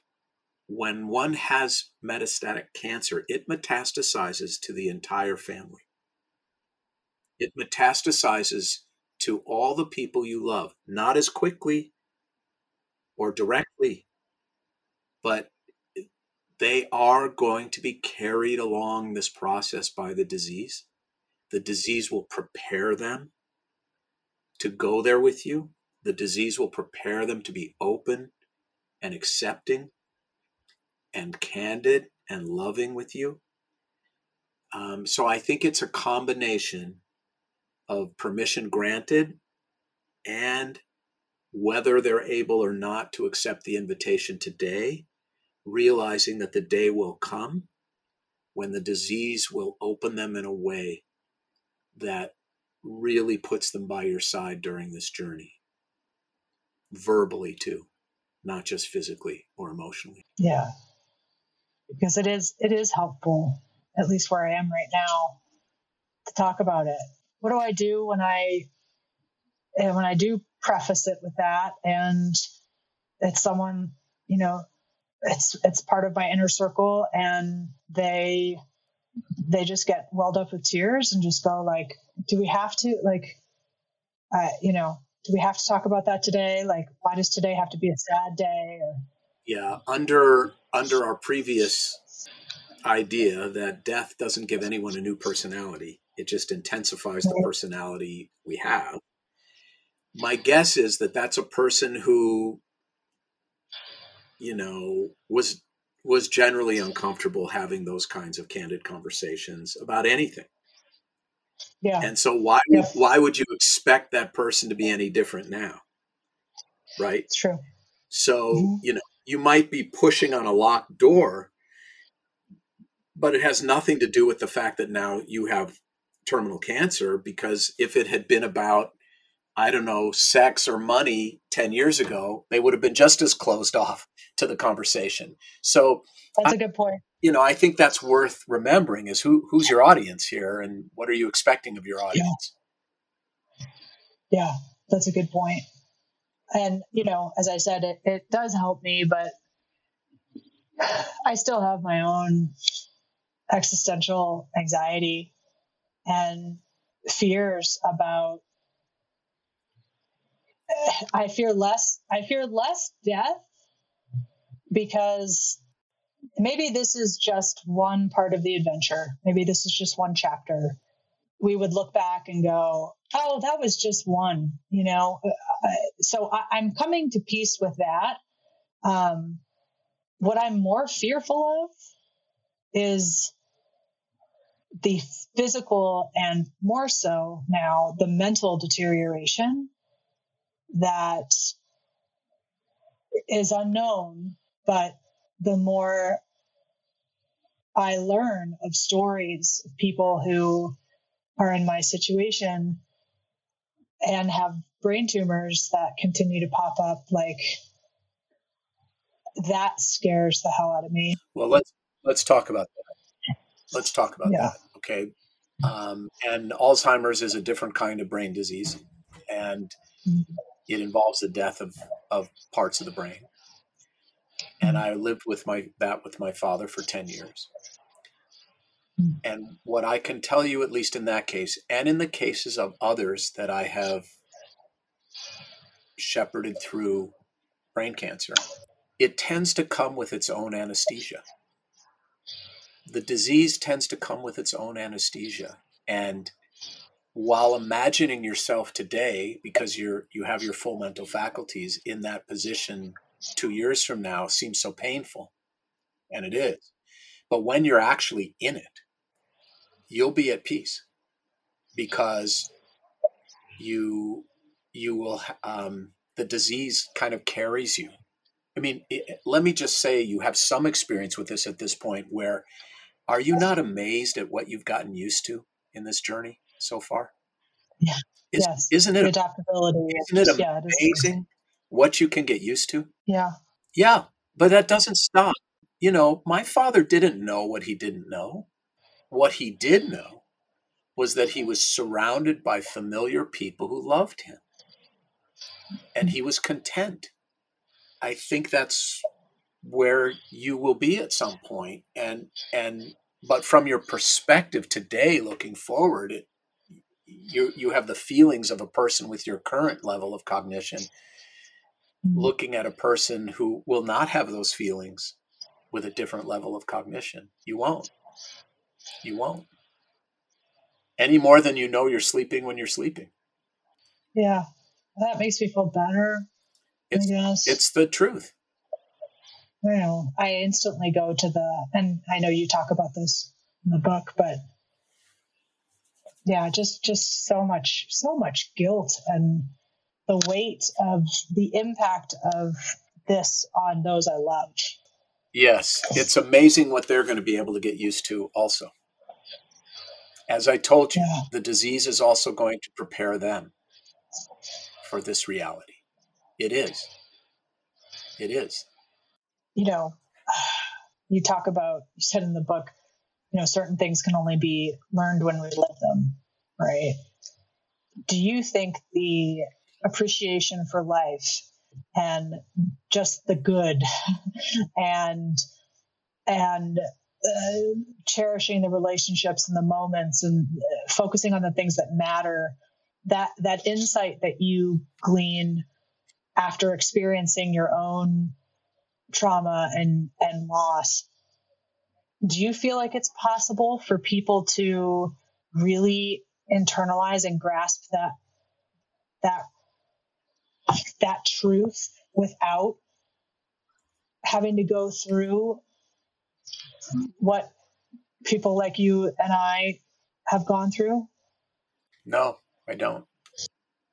when 0.68 1.10
one 1.10 1.34
has 1.34 1.90
metastatic 2.02 2.68
cancer, 2.74 3.26
it 3.28 3.46
metastasizes 3.46 4.58
to 4.62 4.72
the 4.72 4.88
entire 4.88 5.36
family. 5.36 5.82
It 7.40 7.52
metastasizes 7.60 8.84
to 9.20 9.40
all 9.40 9.76
the 9.76 9.86
people 9.86 10.26
you 10.26 10.48
love, 10.48 10.74
not 10.88 11.18
as 11.18 11.28
quickly 11.28 11.92
or 13.18 13.34
directly, 13.34 14.06
but 15.22 15.50
they 16.58 16.88
are 16.90 17.28
going 17.28 17.70
to 17.72 17.82
be 17.82 17.96
carried 17.96 18.60
along 18.60 19.14
this 19.14 19.28
process 19.28 19.90
by 19.90 20.14
the 20.14 20.24
disease. 20.24 20.86
The 21.52 21.60
disease 21.60 22.10
will 22.10 22.24
prepare 22.24 22.96
them 22.96 23.32
to 24.60 24.70
go 24.70 25.02
there 25.02 25.20
with 25.20 25.46
you 25.46 25.70
the 26.08 26.14
disease 26.14 26.58
will 26.58 26.70
prepare 26.70 27.26
them 27.26 27.42
to 27.42 27.52
be 27.52 27.76
open 27.82 28.32
and 29.02 29.14
accepting 29.14 29.90
and 31.14 31.38
candid 31.42 32.06
and 32.30 32.48
loving 32.48 32.94
with 32.94 33.14
you. 33.14 33.42
Um, 34.74 35.06
so 35.06 35.28
I 35.28 35.38
think 35.38 35.66
it's 35.66 35.82
a 35.82 35.88
combination 35.88 37.02
of 37.90 38.16
permission 38.16 38.70
granted 38.70 39.34
and 40.26 40.80
whether 41.52 42.00
they're 42.00 42.24
able 42.24 42.64
or 42.64 42.72
not 42.72 43.12
to 43.12 43.26
accept 43.26 43.66
the 43.66 43.76
invitation 43.76 44.40
today, 44.40 45.04
realizing 45.66 46.40
that 46.40 46.54
the 46.54 46.62
day 46.62 46.90
will 46.90 47.16
come 47.16 47.64
when 48.54 48.72
the 48.72 48.80
disease 48.80 49.52
will 49.52 49.76
open 49.82 50.16
them 50.16 50.38
in 50.38 50.46
a 50.46 50.54
way 50.54 51.04
that 51.98 52.32
really 52.88 53.38
puts 53.38 53.72
them 53.72 53.88
by 53.88 54.04
your 54.04 54.20
side 54.20 54.62
during 54.62 54.92
this 54.92 55.10
journey 55.10 55.52
verbally 56.92 57.54
too, 57.54 57.86
not 58.44 58.66
just 58.66 58.88
physically 58.88 59.46
or 59.58 59.72
emotionally. 59.72 60.26
Yeah. 60.38 60.68
Because 61.90 62.18
it 62.18 62.28
is 62.28 62.54
it 62.60 62.72
is 62.72 62.92
helpful, 62.92 63.62
at 63.98 64.08
least 64.08 64.30
where 64.30 64.46
I 64.46 64.56
am 64.58 64.72
right 64.72 64.90
now, 64.94 65.40
to 66.28 66.34
talk 66.34 66.60
about 66.60 66.88
it. 66.88 66.98
What 67.40 67.52
do 67.52 67.60
I 67.60 67.72
do 67.72 68.06
when 68.06 68.22
I 68.22 68.66
and 69.78 69.96
when 69.96 70.06
I 70.06 70.16
do 70.16 70.42
preface 70.62 71.08
it 71.08 71.20
with 71.22 71.34
that 71.38 71.72
and 71.84 72.36
it's 73.20 73.42
someone, 73.42 73.92
you 74.28 74.38
know, 74.38 74.64
it's 75.22 75.56
it's 75.64 75.82
part 75.82 76.06
of 76.06 76.16
my 76.16 76.30
inner 76.30 76.50
circle 76.50 77.06
and 77.14 77.70
they 77.90 78.58
they 79.48 79.64
just 79.64 79.88
get 79.88 80.10
welled 80.12 80.38
up 80.38 80.52
with 80.52 80.64
tears 80.64 81.14
and 81.14 81.24
just 81.24 81.44
go 81.44 81.64
like 81.64 81.96
do 82.28 82.38
we 82.38 82.48
have 82.48 82.76
to 82.76 82.98
like 83.04 83.40
uh, 84.36 84.50
you 84.62 84.74
know 84.74 85.00
do 85.26 85.34
we 85.34 85.40
have 85.40 85.58
to 85.58 85.66
talk 85.68 85.86
about 85.86 86.06
that 86.06 86.24
today? 86.24 86.64
Like 86.66 86.88
why 87.02 87.16
does 87.16 87.30
today 87.30 87.54
have 87.54 87.70
to 87.72 87.78
be 87.78 87.90
a 87.90 87.98
sad 87.98 88.38
day? 88.38 88.80
Or... 88.82 88.96
yeah 89.46 89.80
under 89.88 90.54
under 90.74 91.06
our 91.06 91.16
previous 91.16 92.00
idea 92.86 93.50
that 93.50 93.84
death 93.84 94.14
doesn't 94.18 94.48
give 94.48 94.64
anyone 94.64 94.96
a 94.96 95.02
new 95.02 95.16
personality 95.16 96.00
it 96.18 96.28
just 96.28 96.52
intensifies 96.52 97.24
the 97.24 97.40
personality 97.44 98.32
we 98.44 98.58
have. 98.58 99.00
My 100.16 100.36
guess 100.36 100.76
is 100.76 100.98
that 100.98 101.14
that's 101.14 101.38
a 101.38 101.44
person 101.44 101.96
who 101.96 102.60
you 104.40 104.56
know 104.56 105.10
was 105.30 105.64
was 106.04 106.28
generally 106.28 106.78
uncomfortable 106.78 107.50
having 107.50 107.86
those 107.86 108.06
kinds 108.06 108.40
of 108.40 108.48
candid 108.48 108.84
conversations 108.84 109.76
about 109.82 110.06
anything. 110.06 110.46
Yeah. 111.82 112.02
And 112.04 112.18
so 112.18 112.36
why 112.36 112.60
yeah. 112.70 112.86
why 112.94 113.18
would 113.18 113.38
you 113.38 113.46
expect 113.52 114.12
that 114.12 114.34
person 114.34 114.70
to 114.70 114.76
be 114.76 114.90
any 114.90 115.10
different 115.10 115.50
now? 115.50 115.82
Right? 117.00 117.24
It's 117.24 117.36
true. 117.36 117.60
So 118.10 118.56
mm-hmm. 118.56 118.76
you 118.84 118.94
know 118.94 119.02
you 119.26 119.38
might 119.38 119.70
be 119.70 119.84
pushing 119.84 120.34
on 120.34 120.46
a 120.46 120.54
locked 120.54 120.98
door 120.98 121.52
but 123.18 123.34
it 123.34 123.42
has 123.42 123.64
nothing 123.64 124.00
to 124.00 124.08
do 124.08 124.26
with 124.26 124.40
the 124.40 124.48
fact 124.48 124.78
that 124.78 124.90
now 124.90 125.22
you 125.28 125.48
have 125.48 125.80
terminal 126.26 126.60
cancer 126.60 127.18
because 127.18 127.74
if 127.80 127.98
it 127.98 128.08
had 128.08 128.28
been 128.28 128.44
about 128.44 128.92
I 129.58 129.72
don't 129.72 129.86
know, 129.86 130.12
sex 130.12 130.68
or 130.68 130.78
money 130.78 131.42
10 131.50 131.72
years 131.74 132.00
ago, 132.00 132.46
they 132.52 132.60
would 132.60 132.74
have 132.74 132.82
been 132.82 132.94
just 132.94 133.24
as 133.24 133.34
closed 133.34 133.76
off 133.76 134.08
to 134.38 134.46
the 134.46 134.56
conversation. 134.56 135.36
So 135.64 136.04
that's 136.38 136.54
I, 136.54 136.56
a 136.56 136.60
good 136.60 136.76
point. 136.76 137.02
You 137.22 137.32
know, 137.32 137.42
I 137.42 137.54
think 137.54 137.76
that's 137.76 138.02
worth 138.02 138.44
remembering 138.48 139.08
is 139.08 139.22
who 139.22 139.48
who's 139.50 139.68
your 139.68 139.82
audience 139.82 140.28
here 140.28 140.62
and 140.62 140.86
what 140.94 141.10
are 141.10 141.14
you 141.14 141.28
expecting 141.28 141.76
of 141.76 141.88
your 141.88 142.00
audience? 142.04 142.54
Yeah, 143.60 143.66
yeah 144.32 144.52
that's 144.90 145.08
a 145.08 145.12
good 145.12 145.32
point. 145.32 145.62
And, 146.54 146.84
you 146.92 147.04
know, 147.04 147.32
as 147.38 147.50
I 147.50 147.58
said, 147.58 147.84
it, 147.84 148.00
it 148.06 148.30
does 148.32 148.54
help 148.54 148.84
me, 148.84 149.06
but 149.10 149.30
I 151.26 151.34
still 151.34 151.62
have 151.62 151.82
my 151.82 152.02
own 152.02 152.52
existential 153.52 154.50
anxiety 154.56 155.34
and 156.06 156.60
fears 157.10 157.80
about 157.84 158.40
I 161.14 161.28
fear 161.28 161.54
less. 161.54 162.00
I 162.12 162.24
fear 162.24 162.46
less 162.46 162.92
death 163.06 163.38
because 164.72 165.60
maybe 166.38 166.70
this 166.70 166.96
is 166.96 167.18
just 167.18 167.62
one 167.66 168.10
part 168.10 168.34
of 168.34 168.44
the 168.44 168.56
adventure. 168.56 169.08
Maybe 169.24 169.44
this 169.44 169.66
is 169.66 169.76
just 169.76 169.98
one 169.98 170.16
chapter. 170.16 170.78
We 171.40 171.56
would 171.56 171.74
look 171.74 171.94
back 171.94 172.28
and 172.28 172.44
go, 172.44 172.96
"Oh, 173.14 173.40
that 173.42 173.60
was 173.60 173.78
just 173.78 174.08
one," 174.08 174.60
you 174.70 174.84
know. 174.84 175.20
Uh, 175.24 175.70
so 176.00 176.30
I, 176.32 176.58
am 176.58 176.74
coming 176.74 177.12
to 177.12 177.20
peace 177.20 177.58
with 177.62 177.78
that. 177.78 178.18
Um, 178.84 179.40
what 180.20 180.40
I'm 180.40 180.60
more 180.60 180.88
fearful 180.88 181.66
of 181.66 181.76
is 182.74 183.34
the 184.82 185.02
physical 185.36 186.12
and 186.16 186.48
more 186.62 186.90
so 186.90 187.44
now 187.48 187.96
the 187.98 188.08
mental 188.08 188.58
deterioration 188.58 189.70
that 190.76 191.32
is 193.28 193.52
unknown, 193.52 194.36
but 194.66 194.98
the 195.40 195.58
more 195.58 196.18
I 197.76 197.98
learn 197.98 198.58
of 198.64 198.76
stories 198.76 199.62
of 199.66 199.78
people 199.78 200.22
who 200.24 200.76
are 201.38 201.54
in 201.54 201.66
my 201.66 201.82
situation 201.82 202.80
and 204.06 204.32
have 204.32 204.56
brain 204.82 205.08
tumors 205.08 205.70
that 205.74 205.92
continue 206.00 206.42
to 206.42 206.48
pop 206.48 206.80
up, 206.80 207.06
like 207.12 207.40
that 209.48 209.80
scares 209.80 210.42
the 210.42 210.52
hell 210.56 210.72
out 210.72 210.86
of 210.86 210.92
me. 210.92 211.16
Well, 211.36 211.50
let's 211.50 211.74
let's 212.04 212.24
talk 212.24 212.50
about 212.50 212.68
that. 212.76 213.36
Let's 213.74 213.92
talk 213.92 214.16
about 214.16 214.32
yeah. 214.32 214.50
that. 214.50 214.58
Okay. 214.78 215.12
Um, 215.64 216.10
and 216.26 216.52
Alzheimer's 216.52 217.22
is 217.22 217.36
a 217.36 217.42
different 217.42 217.76
kind 217.76 218.00
of 218.00 218.10
brain 218.10 218.32
disease, 218.34 218.78
and 219.30 219.72
mm-hmm 220.08 220.34
it 220.68 220.82
involves 220.82 221.20
the 221.20 221.30
death 221.30 221.62
of, 221.62 221.76
of 222.12 222.30
parts 222.54 222.80
of 222.80 222.86
the 222.86 222.92
brain. 222.92 223.22
And 224.62 224.78
hmm. 224.78 224.84
I 224.84 224.94
lived 224.94 225.24
with 225.26 225.46
my 225.48 225.68
that 225.80 226.04
with 226.04 226.20
my 226.20 226.32
father 226.32 226.68
for 226.68 226.82
10 226.82 227.08
years. 227.08 227.50
Hmm. 229.00 229.12
And 229.24 229.58
what 229.64 229.86
I 229.86 230.00
can 230.00 230.22
tell 230.22 230.46
you, 230.46 230.64
at 230.64 230.72
least 230.72 230.96
in 230.96 231.06
that 231.06 231.28
case, 231.28 231.58
and 231.70 231.88
in 231.88 231.98
the 231.98 232.08
cases 232.08 232.58
of 232.58 232.76
others 232.82 233.32
that 233.38 233.50
I 233.50 233.64
have 233.64 234.06
shepherded 235.98 236.58
through 236.62 237.12
brain 237.74 237.96
cancer, 237.96 238.34
it 239.00 239.18
tends 239.18 239.54
to 239.56 239.64
come 239.64 239.96
with 239.96 240.14
its 240.14 240.30
own 240.30 240.54
anesthesia. 240.54 241.24
The 242.88 243.02
disease 243.02 243.58
tends 243.58 243.88
to 243.88 243.98
come 243.98 244.24
with 244.24 244.40
its 244.40 244.54
own 244.54 244.78
anesthesia. 244.78 245.58
And 245.88 246.32
while 247.18 247.56
imagining 247.56 248.24
yourself 248.24 248.72
today 248.74 249.40
because 249.42 249.76
you're 249.76 250.06
you 250.14 250.24
have 250.24 250.44
your 250.44 250.54
full 250.54 250.78
mental 250.78 251.06
faculties 251.06 251.82
in 251.84 252.02
that 252.02 252.28
position 252.28 252.94
2 253.38 253.50
years 253.50 253.84
from 253.84 254.04
now 254.04 254.28
seems 254.28 254.62
so 254.62 254.72
painful. 254.72 255.32
And 256.12 256.28
it 256.28 256.36
is. 256.36 256.72
But 257.28 257.44
when 257.44 257.66
you're 257.66 257.80
actually 257.80 258.36
in 258.40 258.56
it 258.56 258.82
you'll 259.90 260.12
be 260.12 260.30
at 260.30 260.44
peace. 260.44 260.86
Because 261.76 262.52
you 263.60 264.26
you 264.72 264.96
will 264.96 265.20
um, 265.44 265.94
the 266.18 266.26
disease 266.26 266.88
kind 266.94 267.16
of 267.16 267.26
carries 267.26 267.80
you. 267.80 267.90
I 268.56 268.60
mean 268.60 268.84
it, 268.92 269.22
let 269.26 269.42
me 269.42 269.54
just 269.54 269.82
say 269.82 270.04
you 270.04 270.20
have 270.20 270.38
some 270.38 270.68
experience 270.68 271.18
with 271.18 271.30
this 271.30 271.48
at 271.48 271.58
this 271.58 271.74
point 271.74 272.08
where 272.12 272.46
are 273.08 273.20
you 273.20 273.38
not 273.38 273.58
amazed 273.58 274.18
at 274.18 274.30
what 274.30 274.50
you've 274.50 274.66
gotten 274.66 274.94
used 274.94 275.26
to 275.26 275.46
in 275.74 275.84
this 275.84 276.00
journey 276.00 276.42
so 276.60 276.80
far? 276.80 277.12
Yeah. 277.80 277.94
Is, 278.32 278.46
yes. 278.48 278.68
Isn't 278.72 278.96
it 278.96 279.06
adaptability? 279.06 279.88
Isn't 280.12 280.28
it 280.28 280.40
yeah, 280.40 280.60
amazing 280.60 281.20
it 281.22 281.36
what 281.70 282.02
you 282.02 282.08
can 282.08 282.26
get 282.26 282.42
used 282.42 282.70
to? 282.72 282.88
Yeah. 283.06 283.32
Yeah, 283.76 284.06
but 284.36 284.50
that 284.50 284.68
doesn't 284.68 284.98
stop. 284.98 285.36
You 285.80 285.92
know, 285.92 286.24
my 286.26 286.44
father 286.44 286.84
didn't 286.84 287.24
know 287.24 287.46
what 287.46 287.64
he 287.64 287.76
didn't 287.76 288.10
know. 288.10 288.48
What 289.10 289.34
he 289.34 289.52
did 289.52 289.90
know 289.90 290.24
was 290.96 291.14
that 291.14 291.30
he 291.30 291.44
was 291.44 291.64
surrounded 291.64 292.44
by 292.44 292.60
familiar 292.60 293.24
people 293.24 293.68
who 293.68 293.88
loved 293.88 294.22
him. 294.22 294.38
And 295.96 296.10
he 296.10 296.22
was 296.22 296.40
content. 296.40 297.12
I 298.02 298.14
think 298.16 298.50
that's 298.50 299.02
where 299.64 300.14
you 300.30 300.58
will 300.58 300.76
be 300.76 300.98
at 300.98 301.12
some 301.12 301.38
point 301.46 301.84
and 301.96 302.28
and 302.54 302.94
but 303.28 303.44
from 303.44 303.68
your 303.68 303.80
perspective 303.80 304.70
today 304.70 305.20
looking 305.20 305.56
forward 305.56 306.12
it, 306.12 306.28
you 307.08 307.54
you 307.56 307.72
have 307.72 307.88
the 307.88 307.96
feelings 307.96 308.52
of 308.52 308.62
a 308.62 308.68
person 308.68 309.08
with 309.08 309.26
your 309.26 309.38
current 309.38 309.84
level 309.84 310.14
of 310.14 310.26
cognition 310.26 310.80
mm-hmm. 310.80 312.20
looking 312.20 312.56
at 312.56 312.66
a 312.66 312.72
person 312.72 313.30
who 313.30 313.64
will 313.66 313.84
not 313.84 314.10
have 314.10 314.32
those 314.32 314.54
feelings 314.54 315.16
with 315.72 315.86
a 315.86 315.92
different 315.92 316.28
level 316.28 316.56
of 316.56 316.66
cognition. 316.66 317.30
You 317.46 317.58
won't. 317.58 317.90
You 319.04 319.18
won't. 319.18 319.46
Any 320.98 321.18
more 321.18 321.42
than 321.42 321.58
you 321.58 321.68
know 321.68 321.88
you're 321.88 322.00
sleeping 322.00 322.46
when 322.46 322.58
you're 322.58 322.68
sleeping. 322.68 323.10
Yeah. 324.16 324.44
That 324.98 325.20
makes 325.20 325.40
me 325.40 325.48
feel 325.48 325.72
better 325.74 326.28
it's, 326.90 327.06
I 327.06 327.10
guess. 327.10 327.48
it's 327.48 327.72
the 327.72 327.86
truth. 327.86 328.34
Well, 329.62 330.14
I 330.18 330.36
instantly 330.36 330.92
go 330.92 331.14
to 331.18 331.30
the, 331.30 331.68
and 331.74 332.00
I 332.10 332.20
know 332.20 332.30
you 332.30 332.48
talk 332.48 332.68
about 332.72 332.92
this 332.96 333.32
in 333.66 333.72
the 333.72 333.80
book, 333.80 334.14
but 334.18 334.38
yeah, 336.28 336.50
just 336.50 336.84
just 336.84 337.26
so 337.26 337.44
much, 337.44 337.88
so 337.90 338.16
much 338.16 338.52
guilt 338.56 338.94
and 339.08 339.44
the 340.08 340.20
weight 340.28 340.64
of 340.80 341.04
the 341.34 341.52
impact 341.54 342.16
of 342.34 342.54
this 343.08 343.46
on 343.56 343.84
those 343.84 344.08
I 344.08 344.16
love. 344.16 344.52
Yes, 345.34 345.82
it's 345.92 346.18
amazing 346.18 346.72
what 346.72 346.88
they're 346.88 347.04
going 347.04 347.18
to 347.18 347.22
be 347.22 347.38
able 347.38 347.54
to 347.54 347.60
get 347.60 347.78
used 347.78 348.06
to. 348.08 348.30
Also, 348.34 348.72
as 350.30 350.48
I 350.48 350.58
told 350.58 350.96
you, 350.96 351.02
yeah. 351.02 351.22
the 351.32 351.40
disease 351.40 351.88
is 351.88 352.02
also 352.02 352.32
going 352.32 352.60
to 352.62 352.70
prepare 352.76 353.18
them 353.18 353.52
for 354.90 355.02
this 355.02 355.28
reality. 355.28 355.74
It 356.40 356.52
is. 356.52 356.88
It 358.20 358.32
is 358.32 358.66
you 359.58 359.66
know, 359.66 359.96
you 361.10 361.22
talk 361.22 361.48
about, 361.48 361.82
you 361.96 362.02
said 362.02 362.24
in 362.24 362.34
the 362.34 362.42
book, 362.42 362.68
you 363.38 363.42
know, 363.44 363.46
certain 363.46 363.78
things 363.78 364.02
can 364.02 364.16
only 364.16 364.36
be 364.36 364.74
learned 364.92 365.24
when 365.24 365.36
we 365.36 365.50
live 365.50 365.78
them, 365.80 366.16
right? 366.60 366.96
Do 368.08 368.18
you 368.20 368.42
think 368.42 368.78
the 368.94 369.42
appreciation 369.86 370.66
for 370.72 370.84
life 370.84 371.44
and 371.96 372.34
just 372.92 373.28
the 373.28 373.36
good 373.36 373.84
and 374.76 375.38
and 376.26 376.80
uh, 376.80 377.80
cherishing 378.08 378.64
the 378.64 378.70
relationships 378.70 379.48
and 379.48 379.56
the 379.56 379.62
moments 379.62 380.24
and 380.24 380.48
uh, 380.58 380.92
focusing 380.92 381.34
on 381.34 381.44
the 381.44 381.52
things 381.52 381.76
that 381.76 381.90
matter 381.92 382.54
that 383.06 383.30
that 383.38 383.68
insight 383.68 384.18
that 384.24 384.42
you 384.42 384.82
glean 385.00 385.64
after 386.36 386.74
experiencing 386.74 387.54
your 387.54 387.70
own 387.72 388.32
trauma 389.14 389.70
and 389.76 390.10
and 390.20 390.48
loss 390.48 391.08
do 392.26 392.42
you 392.42 392.54
feel 392.54 392.78
like 392.78 392.96
it's 392.96 393.12
possible 393.22 393.80
for 393.80 393.98
people 393.98 394.46
to 394.46 395.16
really 395.54 396.24
internalize 396.52 397.26
and 397.26 397.40
grasp 397.40 397.84
that 397.92 398.12
that 399.24 399.44
that 401.02 401.26
truth 401.26 401.90
without 402.14 402.78
having 404.24 404.58
to 404.58 404.64
go 404.64 404.90
through 404.90 405.60
what 407.20 407.52
people 408.26 408.58
like 408.58 408.80
you 408.80 409.06
and 409.06 409.32
I 409.34 409.80
have 410.28 410.46
gone 410.46 410.72
through? 410.72 411.08
No, 412.06 412.40
I 412.68 412.76
don't. 412.76 413.06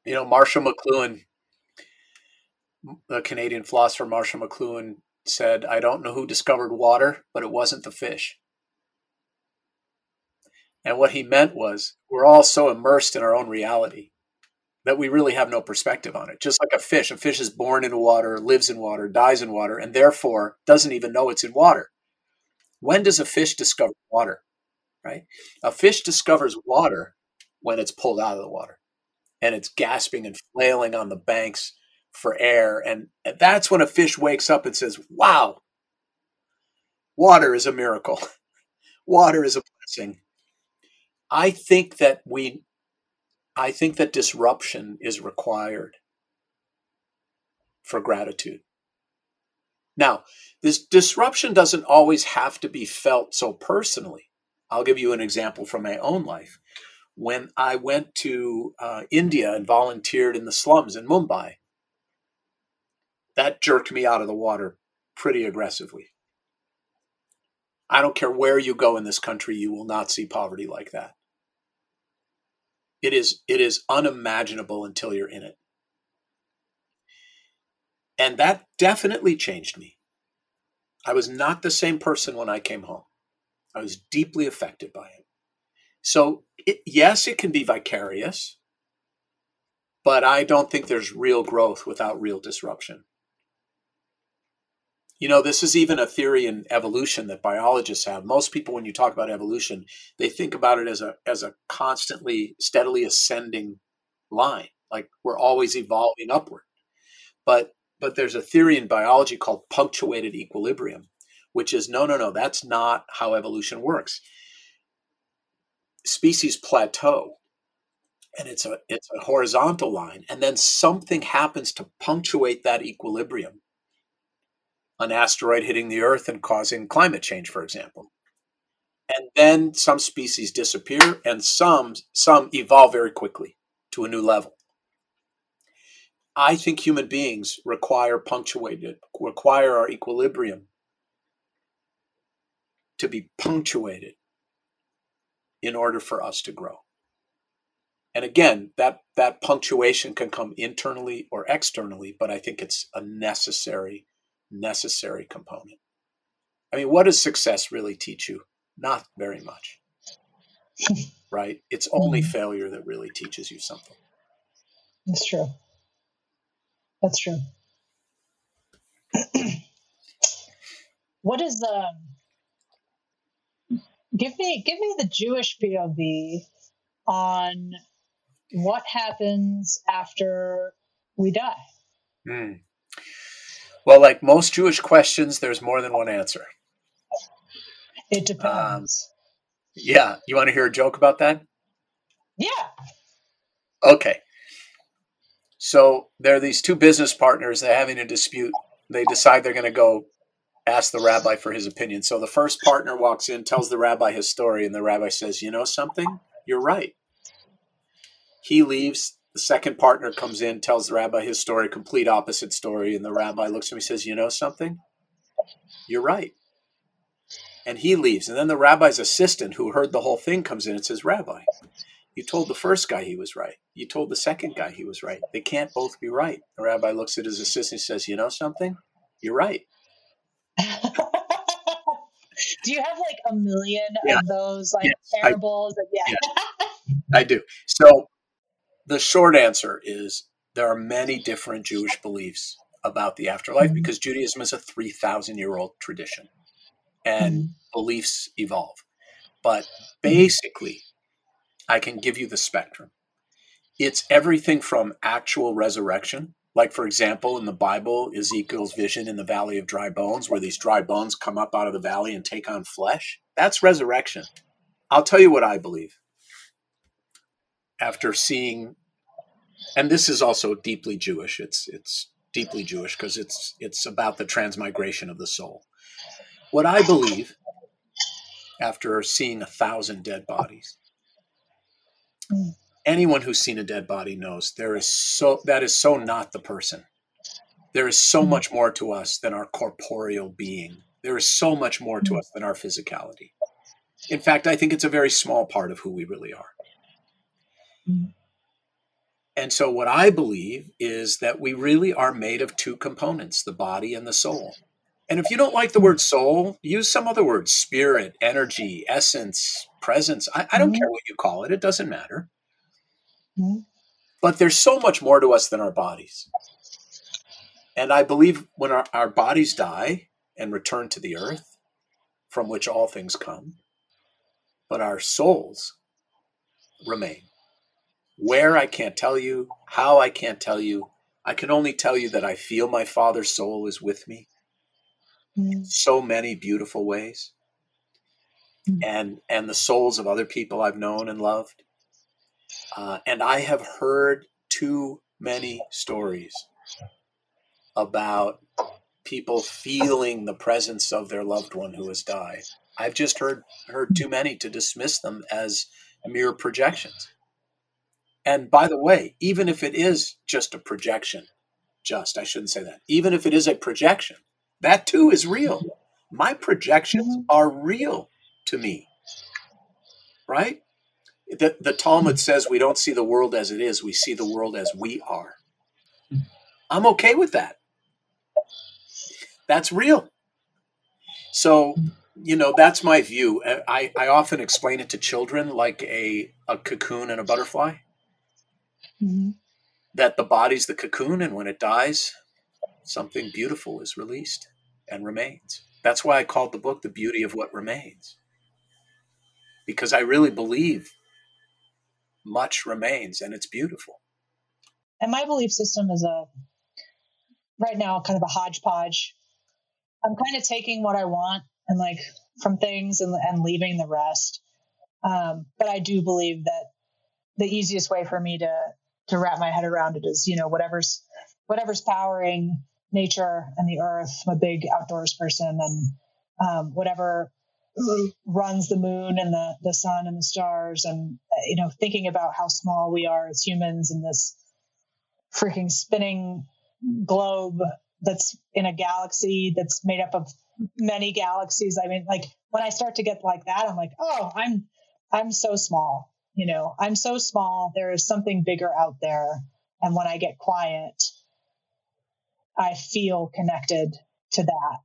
You 0.04 0.14
know, 0.14 0.24
Marshall 0.24 0.62
McLuhan, 0.62 1.24
the 3.08 3.22
Canadian 3.22 3.64
philosopher 3.64 4.06
Marshall 4.06 4.40
McLuhan 4.40 4.96
said, 5.26 5.64
I 5.64 5.80
don't 5.80 6.02
know 6.02 6.14
who 6.14 6.26
discovered 6.26 6.72
water, 6.72 7.24
but 7.32 7.42
it 7.42 7.50
wasn't 7.50 7.84
the 7.84 7.90
fish. 7.90 8.38
And 10.84 10.98
what 10.98 11.12
he 11.12 11.22
meant 11.22 11.54
was, 11.54 11.96
we're 12.10 12.26
all 12.26 12.42
so 12.42 12.68
immersed 12.68 13.16
in 13.16 13.22
our 13.22 13.34
own 13.34 13.48
reality 13.48 14.10
that 14.84 14.98
we 14.98 15.08
really 15.08 15.32
have 15.32 15.48
no 15.48 15.62
perspective 15.62 16.14
on 16.14 16.28
it. 16.28 16.40
Just 16.40 16.58
like 16.62 16.78
a 16.78 16.82
fish, 16.82 17.10
a 17.10 17.16
fish 17.16 17.40
is 17.40 17.48
born 17.48 17.84
in 17.84 17.96
water, 17.96 18.38
lives 18.38 18.68
in 18.68 18.78
water, 18.78 19.08
dies 19.08 19.40
in 19.40 19.50
water, 19.50 19.78
and 19.78 19.94
therefore 19.94 20.56
doesn't 20.66 20.92
even 20.92 21.12
know 21.12 21.30
it's 21.30 21.44
in 21.44 21.54
water. 21.54 21.90
When 22.80 23.02
does 23.02 23.18
a 23.18 23.24
fish 23.24 23.54
discover 23.54 23.94
water? 24.10 24.42
Right? 25.02 25.24
A 25.62 25.72
fish 25.72 26.02
discovers 26.02 26.56
water 26.66 27.14
when 27.60 27.78
it's 27.78 27.90
pulled 27.90 28.20
out 28.20 28.36
of 28.36 28.42
the 28.42 28.48
water 28.48 28.78
and 29.40 29.54
it's 29.54 29.68
gasping 29.68 30.26
and 30.26 30.36
flailing 30.52 30.94
on 30.94 31.08
the 31.08 31.16
banks 31.16 31.72
for 32.14 32.36
air. 32.40 32.82
And 32.84 33.08
that's 33.38 33.70
when 33.70 33.80
a 33.80 33.86
fish 33.86 34.16
wakes 34.16 34.48
up 34.48 34.66
and 34.66 34.76
says, 34.76 34.98
Wow, 35.10 35.62
water 37.16 37.54
is 37.54 37.66
a 37.66 37.72
miracle. 37.72 38.18
water 39.06 39.44
is 39.44 39.56
a 39.56 39.62
blessing. 39.80 40.20
I 41.30 41.50
think 41.50 41.98
that 41.98 42.22
we 42.24 42.62
I 43.56 43.70
think 43.70 43.96
that 43.96 44.12
disruption 44.12 44.98
is 45.00 45.20
required 45.20 45.96
for 47.82 48.00
gratitude. 48.00 48.60
Now, 49.96 50.24
this 50.62 50.84
disruption 50.84 51.54
doesn't 51.54 51.84
always 51.84 52.24
have 52.24 52.58
to 52.60 52.68
be 52.68 52.84
felt 52.84 53.34
so 53.34 53.52
personally. 53.52 54.30
I'll 54.70 54.82
give 54.82 54.98
you 54.98 55.12
an 55.12 55.20
example 55.20 55.64
from 55.64 55.82
my 55.82 55.98
own 55.98 56.24
life. 56.24 56.58
When 57.14 57.50
I 57.56 57.76
went 57.76 58.14
to 58.16 58.74
uh, 58.80 59.02
India 59.12 59.54
and 59.54 59.64
volunteered 59.64 60.36
in 60.36 60.46
the 60.46 60.52
slums 60.52 60.96
in 60.96 61.06
Mumbai, 61.06 61.54
that 63.36 63.60
jerked 63.60 63.92
me 63.92 64.06
out 64.06 64.20
of 64.20 64.26
the 64.26 64.34
water 64.34 64.78
pretty 65.16 65.44
aggressively. 65.44 66.08
I 67.90 68.00
don't 68.00 68.14
care 68.14 68.30
where 68.30 68.58
you 68.58 68.74
go 68.74 68.96
in 68.96 69.04
this 69.04 69.18
country, 69.18 69.56
you 69.56 69.72
will 69.72 69.84
not 69.84 70.10
see 70.10 70.26
poverty 70.26 70.66
like 70.66 70.90
that. 70.92 71.14
It 73.02 73.12
is 73.12 73.42
it 73.46 73.60
is 73.60 73.84
unimaginable 73.88 74.84
until 74.84 75.12
you're 75.12 75.28
in 75.28 75.42
it. 75.42 75.58
And 78.18 78.38
that 78.38 78.66
definitely 78.78 79.36
changed 79.36 79.76
me. 79.76 79.98
I 81.04 81.12
was 81.12 81.28
not 81.28 81.62
the 81.62 81.70
same 81.70 81.98
person 81.98 82.36
when 82.36 82.48
I 82.48 82.60
came 82.60 82.84
home. 82.84 83.02
I 83.74 83.80
was 83.80 83.96
deeply 84.10 84.46
affected 84.46 84.92
by 84.92 85.08
it. 85.08 85.26
So, 86.00 86.44
it, 86.58 86.80
yes, 86.86 87.26
it 87.26 87.38
can 87.38 87.50
be 87.50 87.64
vicarious, 87.64 88.58
but 90.04 90.22
I 90.22 90.44
don't 90.44 90.70
think 90.70 90.86
there's 90.86 91.14
real 91.14 91.42
growth 91.42 91.86
without 91.86 92.20
real 92.20 92.40
disruption. 92.40 93.04
You 95.24 95.30
know, 95.30 95.40
this 95.40 95.62
is 95.62 95.74
even 95.74 95.98
a 95.98 96.06
theory 96.06 96.44
in 96.44 96.66
evolution 96.68 97.28
that 97.28 97.40
biologists 97.40 98.04
have. 98.04 98.26
Most 98.26 98.52
people, 98.52 98.74
when 98.74 98.84
you 98.84 98.92
talk 98.92 99.14
about 99.14 99.30
evolution, 99.30 99.86
they 100.18 100.28
think 100.28 100.54
about 100.54 100.78
it 100.78 100.86
as 100.86 101.00
a 101.00 101.14
as 101.24 101.42
a 101.42 101.54
constantly, 101.66 102.54
steadily 102.60 103.04
ascending 103.04 103.80
line, 104.30 104.68
like 104.92 105.08
we're 105.24 105.38
always 105.38 105.78
evolving 105.78 106.30
upward. 106.30 106.64
But 107.46 107.72
but 108.00 108.16
there's 108.16 108.34
a 108.34 108.42
theory 108.42 108.76
in 108.76 108.86
biology 108.86 109.38
called 109.38 109.62
punctuated 109.70 110.34
equilibrium, 110.34 111.08
which 111.54 111.72
is 111.72 111.88
no, 111.88 112.04
no, 112.04 112.18
no, 112.18 112.30
that's 112.30 112.62
not 112.62 113.06
how 113.08 113.32
evolution 113.32 113.80
works. 113.80 114.20
Species 116.04 116.58
plateau, 116.58 117.36
and 118.38 118.46
it's 118.46 118.66
a 118.66 118.76
it's 118.90 119.08
a 119.18 119.24
horizontal 119.24 119.90
line, 119.90 120.26
and 120.28 120.42
then 120.42 120.58
something 120.58 121.22
happens 121.22 121.72
to 121.72 121.88
punctuate 121.98 122.62
that 122.62 122.84
equilibrium 122.84 123.62
an 125.00 125.12
asteroid 125.12 125.64
hitting 125.64 125.88
the 125.88 126.02
Earth 126.02 126.28
and 126.28 126.42
causing 126.42 126.88
climate 126.88 127.22
change, 127.22 127.48
for 127.48 127.62
example. 127.62 128.12
And 129.14 129.28
then 129.36 129.74
some 129.74 129.98
species 129.98 130.50
disappear 130.50 131.20
and 131.24 131.44
some 131.44 131.94
some 132.12 132.48
evolve 132.52 132.92
very 132.92 133.10
quickly 133.10 133.56
to 133.92 134.04
a 134.04 134.08
new 134.08 134.22
level. 134.22 134.54
I 136.36 136.56
think 136.56 136.80
human 136.80 137.06
beings 137.06 137.60
require 137.64 138.18
punctuated, 138.18 138.96
require 139.20 139.76
our 139.76 139.88
equilibrium 139.88 140.68
to 142.98 143.08
be 143.08 143.30
punctuated 143.38 144.14
in 145.62 145.76
order 145.76 146.00
for 146.00 146.22
us 146.22 146.42
to 146.42 146.52
grow. 146.52 146.78
And 148.14 148.24
again, 148.24 148.70
that, 148.76 149.00
that 149.16 149.42
punctuation 149.42 150.14
can 150.14 150.30
come 150.30 150.54
internally 150.56 151.26
or 151.30 151.44
externally, 151.48 152.16
but 152.18 152.30
I 152.30 152.38
think 152.38 152.62
it's 152.62 152.88
a 152.94 153.00
necessary 153.00 154.06
necessary 154.50 155.26
component. 155.28 155.78
I 156.72 156.76
mean, 156.76 156.90
what 156.90 157.04
does 157.04 157.22
success 157.22 157.70
really 157.70 157.94
teach 157.94 158.28
you? 158.28 158.42
Not 158.76 159.06
very 159.16 159.40
much. 159.40 159.80
right? 161.30 161.60
It's 161.70 161.88
only 161.92 162.20
mm-hmm. 162.20 162.30
failure 162.30 162.70
that 162.70 162.86
really 162.86 163.10
teaches 163.10 163.50
you 163.50 163.58
something. 163.60 163.96
That's 165.06 165.26
true. 165.26 165.46
That's 167.02 167.18
true. 167.18 167.38
what 171.22 171.40
is 171.40 171.60
the 171.60 171.86
um, 173.70 173.80
give 174.16 174.32
me 174.38 174.62
give 174.64 174.78
me 174.78 174.94
the 174.98 175.08
Jewish 175.12 175.58
POV 175.62 176.40
on 177.06 177.72
what 178.52 178.84
happens 178.86 179.80
after 179.88 180.72
we 181.16 181.30
die? 181.30 181.52
Mm. 182.28 182.60
Well, 183.86 184.00
like 184.00 184.22
most 184.22 184.54
Jewish 184.54 184.80
questions, 184.80 185.38
there's 185.38 185.62
more 185.62 185.82
than 185.82 185.92
one 185.92 186.08
answer. 186.08 186.46
It 188.10 188.26
depends. 188.26 189.10
Um, 189.10 189.14
yeah. 189.76 190.16
You 190.26 190.36
want 190.36 190.48
to 190.48 190.54
hear 190.54 190.66
a 190.66 190.72
joke 190.72 190.96
about 190.96 191.18
that? 191.18 191.42
Yeah. 192.38 192.48
Okay. 193.82 194.20
So 195.58 196.08
there 196.20 196.36
are 196.36 196.40
these 196.40 196.62
two 196.62 196.76
business 196.76 197.14
partners. 197.14 197.60
They're 197.60 197.76
having 197.76 197.98
a 197.98 198.04
dispute. 198.04 198.52
They 198.90 199.04
decide 199.04 199.42
they're 199.42 199.52
going 199.52 199.64
to 199.64 199.70
go 199.70 200.06
ask 200.66 200.92
the 200.92 201.00
rabbi 201.00 201.36
for 201.36 201.52
his 201.52 201.66
opinion. 201.66 202.02
So 202.02 202.18
the 202.18 202.26
first 202.26 202.60
partner 202.62 202.96
walks 202.96 203.28
in, 203.28 203.44
tells 203.44 203.68
the 203.70 203.78
rabbi 203.78 204.12
his 204.12 204.28
story, 204.28 204.64
and 204.66 204.74
the 204.74 204.82
rabbi 204.82 205.08
says, 205.08 205.42
You 205.42 205.50
know 205.50 205.64
something? 205.64 206.20
You're 206.46 206.60
right. 206.60 206.94
He 208.42 208.62
leaves. 208.62 209.18
The 209.34 209.40
second 209.40 209.78
partner 209.78 210.12
comes 210.12 210.40
in, 210.40 210.60
tells 210.60 210.86
the 210.86 210.94
rabbi 210.94 211.24
his 211.24 211.40
story, 211.40 211.68
complete 211.68 212.06
opposite 212.06 212.52
story, 212.52 212.94
and 212.94 213.04
the 213.04 213.12
rabbi 213.12 213.48
looks 213.48 213.68
at 213.68 213.72
him 213.72 213.76
and 213.78 213.84
says, 213.84 214.06
You 214.06 214.14
know 214.14 214.28
something? 214.28 214.78
You're 215.88 216.02
right. 216.02 216.34
And 217.66 217.78
he 217.78 217.96
leaves. 217.96 218.28
And 218.28 218.38
then 218.38 218.46
the 218.46 218.56
rabbi's 218.56 218.98
assistant, 218.98 219.54
who 219.54 219.72
heard 219.72 219.90
the 219.90 220.02
whole 220.02 220.18
thing, 220.18 220.42
comes 220.42 220.66
in 220.66 220.76
and 220.76 220.84
says, 220.84 221.04
Rabbi, 221.04 221.42
you 222.14 222.22
told 222.22 222.46
the 222.46 222.54
first 222.54 222.88
guy 222.88 223.02
he 223.02 223.16
was 223.16 223.34
right. 223.34 223.56
You 223.74 223.88
told 223.88 224.10
the 224.10 224.16
second 224.16 224.54
guy 224.54 224.70
he 224.70 224.84
was 224.84 225.02
right. 225.02 225.20
They 225.32 225.40
can't 225.40 225.74
both 225.74 225.98
be 225.98 226.08
right. 226.08 226.40
The 226.56 226.64
rabbi 226.64 226.92
looks 226.92 227.18
at 227.18 227.24
his 227.24 227.40
assistant 227.40 227.80
and 227.80 227.80
says, 227.80 228.06
You 228.06 228.14
know 228.16 228.28
something? 228.28 228.76
You're 229.20 229.34
right. 229.34 229.62
do 230.58 230.66
you 232.66 232.82
have 232.82 232.98
like 232.98 233.18
a 233.30 233.34
million 233.34 233.88
yeah. 234.04 234.18
of 234.18 234.26
those 234.26 234.72
like 234.72 234.84
yes, 234.84 235.10
parables? 235.20 235.74
I, 235.76 235.84
yeah. 235.92 236.14
yeah. 236.28 236.66
I 237.14 237.24
do. 237.24 237.40
So 237.66 238.08
the 238.86 238.98
short 238.98 239.36
answer 239.36 239.80
is 239.82 240.24
there 240.54 240.68
are 240.68 240.76
many 240.76 241.18
different 241.18 241.66
Jewish 241.66 242.00
beliefs 242.02 242.56
about 242.82 243.16
the 243.16 243.28
afterlife 243.28 243.66
mm-hmm. 243.66 243.74
because 243.74 243.98
Judaism 243.98 244.42
is 244.42 244.52
a 244.52 244.58
3,000 244.58 245.38
year 245.38 245.56
old 245.56 245.72
tradition 245.80 246.28
and 247.04 247.34
mm-hmm. 247.34 247.52
beliefs 247.72 248.28
evolve. 248.36 248.76
But 249.42 249.66
basically, 250.02 250.82
I 251.68 251.78
can 251.78 251.98
give 251.98 252.18
you 252.18 252.26
the 252.26 252.36
spectrum. 252.36 252.90
It's 253.78 254.04
everything 254.08 254.60
from 254.60 254.94
actual 255.02 255.54
resurrection, 255.54 256.34
Like, 256.54 256.72
for 256.72 256.86
example, 256.86 257.36
in 257.36 257.44
the 257.44 257.52
Bible, 257.52 258.12
Ezekiel's 258.16 258.74
vision 258.74 259.08
in 259.08 259.16
the 259.16 259.24
valley 259.24 259.58
of 259.58 259.66
dry 259.66 259.90
bones, 259.90 260.30
where 260.30 260.38
these 260.38 260.56
dry 260.56 260.80
bones 260.80 261.16
come 261.16 261.36
up 261.36 261.54
out 261.54 261.66
of 261.66 261.72
the 261.72 261.80
valley 261.80 262.14
and 262.14 262.24
take 262.24 262.48
on 262.48 262.62
flesh. 262.62 263.20
That's 263.36 263.62
resurrection. 263.62 264.24
I'll 264.90 265.02
tell 265.02 265.18
you 265.18 265.30
what 265.30 265.42
I 265.42 265.58
believe. 265.58 265.98
After 267.84 268.14
seeing, 268.14 268.76
and 269.76 269.90
this 269.90 270.08
is 270.08 270.22
also 270.22 270.54
deeply 270.54 270.96
Jewish. 270.96 271.38
It's 271.38 271.68
it's 271.68 272.08
deeply 272.32 272.62
Jewish 272.64 272.96
because 272.96 273.18
it's 273.18 273.54
it's 273.60 273.84
about 273.84 274.16
the 274.16 274.24
transmigration 274.24 275.10
of 275.10 275.18
the 275.18 275.26
soul. 275.26 275.64
What 276.50 276.64
I 276.64 276.80
believe, 276.82 277.36
after 278.60 279.02
seeing 279.02 279.42
a 279.42 279.46
thousand 279.46 280.02
dead 280.02 280.26
bodies, 280.26 280.78
anyone 282.86 283.22
who's 283.22 283.40
seen 283.40 283.58
a 283.58 283.64
dead 283.64 283.86
body 283.86 284.16
knows 284.16 284.52
there 284.56 284.76
is 284.76 284.88
so 284.88 285.40
that 285.44 285.62
is 285.62 285.74
so 285.74 285.96
not 285.96 286.32
the 286.32 286.38
person 286.38 286.84
there 287.72 287.88
is 287.88 287.98
so 287.98 288.20
mm-hmm. 288.20 288.30
much 288.30 288.52
more 288.52 288.70
to 288.70 288.92
us 288.92 289.18
than 289.18 289.34
our 289.34 289.46
corporeal 289.46 290.28
being 290.28 290.76
there 291.02 291.16
is 291.16 291.26
so 291.26 291.56
much 291.56 291.80
more 291.80 292.00
to 292.00 292.10
mm-hmm. 292.10 292.18
us 292.18 292.30
than 292.34 292.42
our 292.42 292.54
physicality 292.54 293.30
in 294.10 294.20
fact 294.20 294.46
i 294.46 294.56
think 294.56 294.72
it's 294.72 294.84
a 294.84 294.88
very 294.88 295.10
small 295.10 295.46
part 295.46 295.70
of 295.70 295.80
who 295.80 295.90
we 295.90 296.04
really 296.04 296.32
are 296.32 296.53
mm-hmm. 297.88 298.06
and 299.36 299.52
so 299.52 299.70
what 299.70 299.88
i 299.88 300.10
believe 300.10 300.70
is 300.78 301.18
that 301.18 301.40
we 301.40 301.52
really 301.52 301.92
are 301.92 302.14
made 302.14 302.42
of 302.42 302.56
two 302.56 302.76
components 302.76 303.42
the 303.42 303.52
body 303.52 303.94
and 303.94 304.06
the 304.06 304.12
soul 304.12 304.54
and 305.08 305.20
if 305.20 305.30
you 305.30 305.36
don't 305.36 305.54
like 305.54 305.72
the 305.72 305.80
word 305.80 306.00
soul 306.00 306.58
use 306.62 306.90
some 306.90 307.06
other 307.06 307.24
word 307.24 307.48
spirit 307.48 308.16
energy 308.20 308.84
essence 308.88 309.66
presence 309.80 310.28
i, 310.34 310.46
I 310.52 310.58
don't 310.58 310.74
care 310.74 310.90
what 310.90 311.02
you 311.08 311.14
call 311.14 311.44
it 311.44 311.52
it 311.52 311.60
doesn't 311.60 311.88
matter 311.88 312.28
Mm-hmm. 313.38 313.60
But 314.22 314.38
there's 314.38 314.56
so 314.56 314.78
much 314.78 315.02
more 315.02 315.20
to 315.20 315.32
us 315.32 315.48
than 315.48 315.60
our 315.60 315.72
bodies. 315.72 316.28
And 317.76 317.92
I 317.92 318.02
believe 318.02 318.46
when 318.54 318.72
our, 318.72 318.84
our 318.92 319.08
bodies 319.08 319.54
die 319.54 320.08
and 320.38 320.52
return 320.52 320.88
to 320.90 321.00
the 321.00 321.16
earth, 321.16 321.56
from 322.28 322.48
which 322.48 322.66
all 322.66 322.86
things 322.86 323.16
come, 323.16 323.54
but 324.68 324.80
our 324.80 324.98
souls 324.98 325.74
remain. 326.86 327.22
Where 328.16 328.56
I 328.56 328.66
can't 328.66 328.96
tell 328.96 329.18
you, 329.18 329.48
how 329.66 329.98
I 329.98 330.10
can't 330.10 330.40
tell 330.40 330.60
you. 330.60 330.90
I 331.24 331.34
can 331.34 331.50
only 331.50 331.72
tell 331.72 331.96
you 331.96 332.10
that 332.10 332.24
I 332.24 332.34
feel 332.34 332.68
my 332.68 332.84
Father's 332.84 333.34
soul 333.34 333.66
is 333.66 333.80
with 333.80 334.06
me. 334.06 334.28
Mm. 335.38 335.66
So 335.66 336.00
many 336.00 336.34
beautiful 336.34 336.84
ways. 336.84 337.32
Mm. 338.68 338.78
And 338.84 339.18
and 339.28 339.48
the 339.48 339.54
souls 339.54 339.98
of 339.98 340.06
other 340.06 340.24
people 340.24 340.62
I've 340.62 340.76
known 340.76 341.08
and 341.08 341.20
loved. 341.20 341.62
Uh, 342.76 342.98
and 343.06 343.22
I 343.22 343.40
have 343.40 343.66
heard 343.80 344.26
too 344.48 345.00
many 345.18 345.60
stories 345.70 346.34
about 347.76 348.40
people 349.04 349.40
feeling 349.40 350.24
the 350.24 350.34
presence 350.34 350.92
of 350.92 351.08
their 351.08 351.24
loved 351.24 351.54
one 351.54 351.74
who 351.74 351.88
has 351.88 352.02
died. 352.02 352.42
I've 352.78 352.94
just 352.94 353.18
heard 353.18 353.42
heard 353.68 353.94
too 353.96 354.08
many 354.08 354.36
to 354.36 354.48
dismiss 354.48 355.00
them 355.00 355.24
as 355.30 355.66
mere 356.06 356.32
projections. 356.32 357.08
And 358.24 358.50
by 358.50 358.68
the 358.68 358.78
way, 358.78 359.14
even 359.20 359.48
if 359.48 359.62
it 359.62 359.74
is 359.74 360.16
just 360.26 360.54
a 360.54 360.58
projection, 360.58 361.26
just 361.82 362.16
I 362.16 362.24
shouldn't 362.24 362.50
say 362.50 362.62
that. 362.64 362.80
Even 362.88 363.12
if 363.12 363.26
it 363.26 363.34
is 363.34 363.46
a 363.46 363.54
projection, 363.54 364.16
that 364.60 364.86
too 364.86 365.10
is 365.10 365.26
real. 365.26 365.62
My 366.10 366.32
projections 366.32 367.08
mm-hmm. 367.08 367.26
are 367.28 367.50
real 367.50 368.08
to 368.46 368.58
me. 368.58 368.88
Right? 370.26 370.62
the, 371.38 371.56
the 371.60 371.72
Talmud 371.72 372.14
mm-hmm. 372.14 372.18
says 372.18 372.46
we 372.48 372.58
don't 372.58 372.78
see 372.78 372.92
the 372.92 373.04
world 373.04 373.34
as 373.34 373.50
it 373.50 373.60
is, 373.60 373.82
we 373.82 373.92
see 373.92 374.14
the 374.14 374.28
world 374.28 374.56
as 374.56 374.72
we 374.76 375.00
are. 375.06 375.36
Mm-hmm. 376.12 376.22
I'm 376.70 376.86
okay 376.86 377.14
with 377.14 377.32
that. 377.32 377.58
That's 379.46 379.72
real. 379.72 380.08
So, 381.32 381.72
mm-hmm. 381.72 381.88
you 382.22 382.36
know, 382.36 382.54
that's 382.56 382.84
my 382.84 383.02
view. 383.02 383.42
I, 383.44 383.92
I 383.98 384.08
often 384.08 384.40
explain 384.40 384.80
it 384.80 384.90
to 384.90 384.98
children 384.98 385.50
like 385.50 385.82
a, 385.82 386.32
a 386.48 386.58
cocoon 386.58 387.10
and 387.10 387.20
a 387.20 387.24
butterfly. 387.24 387.76
Mm-hmm. 389.02 389.30
That 389.94 390.16
the 390.16 390.24
body's 390.24 390.66
the 390.66 390.74
cocoon, 390.74 391.22
and 391.22 391.34
when 391.34 391.46
it 391.46 391.60
dies, 391.60 392.12
something 392.84 393.30
beautiful 393.32 393.80
is 393.80 393.96
released 393.96 394.46
and 394.88 395.04
remains. 395.04 395.62
That's 395.82 396.04
why 396.04 396.18
I 396.18 396.24
called 396.24 396.52
the 396.52 396.58
book 396.58 396.82
The 396.82 396.88
Beauty 396.88 397.22
of 397.22 397.34
What 397.34 397.52
Remains. 397.52 398.16
Because 399.66 399.92
I 399.92 400.00
really 400.00 400.30
believe 400.30 400.90
much 402.24 402.64
remains 402.64 403.20
and 403.20 403.34
it's 403.34 403.46
beautiful. 403.46 404.00
And 405.00 405.10
my 405.10 405.24
belief 405.24 405.50
system 405.50 405.90
is 405.90 406.02
a 406.02 406.24
right 407.58 407.76
now 407.76 408.00
kind 408.00 408.16
of 408.16 408.22
a 408.22 408.32
hodgepodge. 408.32 409.14
I'm 410.04 410.16
kind 410.16 410.36
of 410.36 410.46
taking 410.46 410.82
what 410.82 410.96
I 410.96 411.04
want 411.04 411.44
and 411.68 411.78
like 411.78 411.98
from 412.42 412.56
things 412.56 413.00
and, 413.00 413.14
and 413.14 413.42
leaving 413.42 413.76
the 413.76 413.86
rest. 413.86 414.40
Um, 415.02 415.46
but 415.58 415.68
I 415.68 415.78
do 415.78 416.02
believe 416.02 416.44
that 416.44 416.64
the 417.36 417.46
easiest 417.46 417.90
way 417.90 418.04
for 418.04 418.18
me 418.18 418.38
to 418.38 418.52
to 419.08 419.18
wrap 419.18 419.38
my 419.38 419.50
head 419.50 419.64
around 419.64 419.96
it 419.96 420.04
is, 420.06 420.26
you 420.26 420.36
know, 420.36 420.48
whatever's 420.48 421.02
whatever's 421.46 421.80
powering 421.80 422.62
nature 422.92 423.44
and 423.56 423.68
the 423.68 423.80
earth. 423.80 424.10
I'm 424.26 424.36
a 424.36 424.38
big 424.38 424.62
outdoors 424.72 425.14
person, 425.18 425.58
and 425.60 425.92
um, 426.40 426.74
whatever 426.74 427.30
runs 428.26 428.68
the 428.68 428.76
moon 428.76 429.18
and 429.18 429.32
the, 429.32 429.56
the 429.62 429.74
sun 429.74 430.06
and 430.06 430.16
the 430.16 430.22
stars 430.22 430.84
and 430.84 431.18
you 431.46 431.56
know 431.56 431.70
thinking 431.80 432.06
about 432.06 432.32
how 432.36 432.46
small 432.46 432.92
we 432.92 433.06
are 433.06 433.28
as 433.28 433.42
humans 433.42 433.90
in 433.90 434.00
this 434.00 434.36
freaking 435.34 435.70
spinning 435.70 436.46
globe 437.04 437.58
that's 438.00 438.36
in 438.52 438.64
a 438.66 438.72
galaxy 438.72 439.52
that's 439.56 439.84
made 439.84 440.00
up 440.00 440.14
of 440.14 440.30
many 440.78 441.10
galaxies 441.10 441.76
i 441.84 441.88
mean 441.88 442.06
like 442.08 442.24
when 442.50 442.62
i 442.62 442.68
start 442.68 442.94
to 442.94 443.02
get 443.02 443.24
like 443.24 443.44
that 443.46 443.66
i'm 443.68 443.76
like 443.76 443.90
oh 443.98 444.30
i'm 444.36 444.66
i'm 445.10 445.32
so 445.32 445.56
small 445.56 446.13
you 446.34 446.46
know 446.46 446.74
i'm 446.78 446.96
so 446.96 447.18
small 447.18 447.72
there 447.74 447.92
is 447.92 448.06
something 448.06 448.42
bigger 448.44 448.70
out 448.78 448.96
there 449.00 449.42
and 449.82 449.94
when 449.94 450.06
i 450.06 450.18
get 450.18 450.38
quiet 450.38 451.02
i 452.58 452.74
feel 452.74 453.30
connected 453.34 453.94
to 454.32 454.42
that 454.42 454.78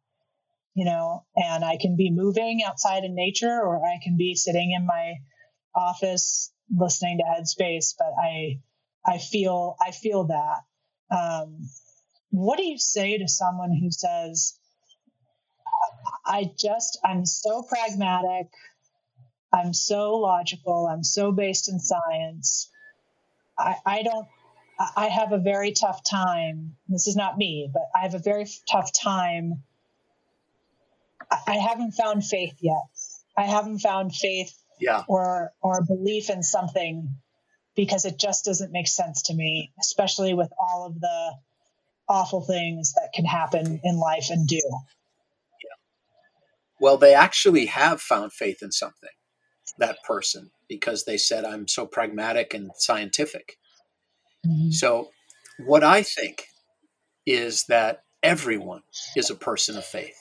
you 0.79 0.85
know, 0.85 1.25
and 1.35 1.65
I 1.65 1.77
can 1.77 1.97
be 1.97 2.09
moving 2.09 2.61
outside 2.65 3.03
in 3.03 3.13
nature 3.13 3.59
or 3.61 3.85
I 3.85 3.99
can 4.01 4.15
be 4.15 4.35
sitting 4.35 4.71
in 4.71 4.85
my 4.85 5.15
office 5.75 6.53
listening 6.73 7.17
to 7.17 7.23
Headspace, 7.25 7.95
but 7.97 8.13
I, 8.17 8.61
I 9.05 9.17
feel, 9.17 9.75
I 9.85 9.91
feel 9.91 10.25
that. 10.27 10.59
Um, 11.13 11.69
what 12.29 12.57
do 12.57 12.63
you 12.63 12.77
say 12.77 13.17
to 13.17 13.27
someone 13.27 13.77
who 13.77 13.91
says, 13.91 14.57
I 16.25 16.49
just, 16.57 16.99
I'm 17.03 17.25
so 17.25 17.63
pragmatic. 17.63 18.47
I'm 19.53 19.73
so 19.73 20.15
logical. 20.15 20.87
I'm 20.87 21.03
so 21.03 21.31
based 21.31 21.69
in 21.69 21.79
science. 21.79 22.69
I, 23.57 23.75
I 23.85 24.03
don't, 24.03 24.27
I 24.95 25.07
have 25.07 25.33
a 25.33 25.39
very 25.39 25.73
tough 25.73 26.01
time. 26.09 26.75
This 26.87 27.07
is 27.07 27.15
not 27.15 27.37
me, 27.37 27.69
but 27.73 27.83
I 27.93 28.03
have 28.03 28.15
a 28.15 28.19
very 28.19 28.45
tough 28.71 28.91
time 28.93 29.63
I 31.31 31.55
haven't 31.55 31.91
found 31.91 32.23
faith 32.25 32.55
yet. 32.59 32.83
I 33.37 33.43
haven't 33.43 33.79
found 33.79 34.13
faith 34.13 34.53
yeah. 34.79 35.03
or 35.07 35.53
or 35.61 35.83
belief 35.83 36.29
in 36.29 36.43
something 36.43 37.15
because 37.75 38.05
it 38.05 38.19
just 38.19 38.45
doesn't 38.45 38.71
make 38.71 38.87
sense 38.87 39.23
to 39.23 39.33
me, 39.33 39.71
especially 39.79 40.33
with 40.33 40.51
all 40.59 40.85
of 40.87 40.99
the 40.99 41.33
awful 42.07 42.41
things 42.41 42.93
that 42.93 43.11
can 43.13 43.25
happen 43.25 43.79
in 43.83 43.97
life 43.97 44.27
and 44.29 44.47
do. 44.47 44.61
Yeah. 45.63 45.75
Well, 46.79 46.97
they 46.97 47.13
actually 47.13 47.67
have 47.67 48.01
found 48.01 48.33
faith 48.33 48.61
in 48.61 48.71
something, 48.71 49.09
that 49.77 50.03
person, 50.03 50.51
because 50.67 51.05
they 51.05 51.17
said, 51.17 51.45
I'm 51.45 51.67
so 51.67 51.85
pragmatic 51.85 52.53
and 52.53 52.71
scientific. 52.75 53.57
Mm-hmm. 54.45 54.71
So, 54.71 55.09
what 55.65 55.83
I 55.83 56.03
think 56.03 56.45
is 57.25 57.65
that 57.65 58.03
everyone 58.23 58.81
is 59.15 59.29
a 59.29 59.35
person 59.35 59.77
of 59.77 59.85
faith. 59.85 60.15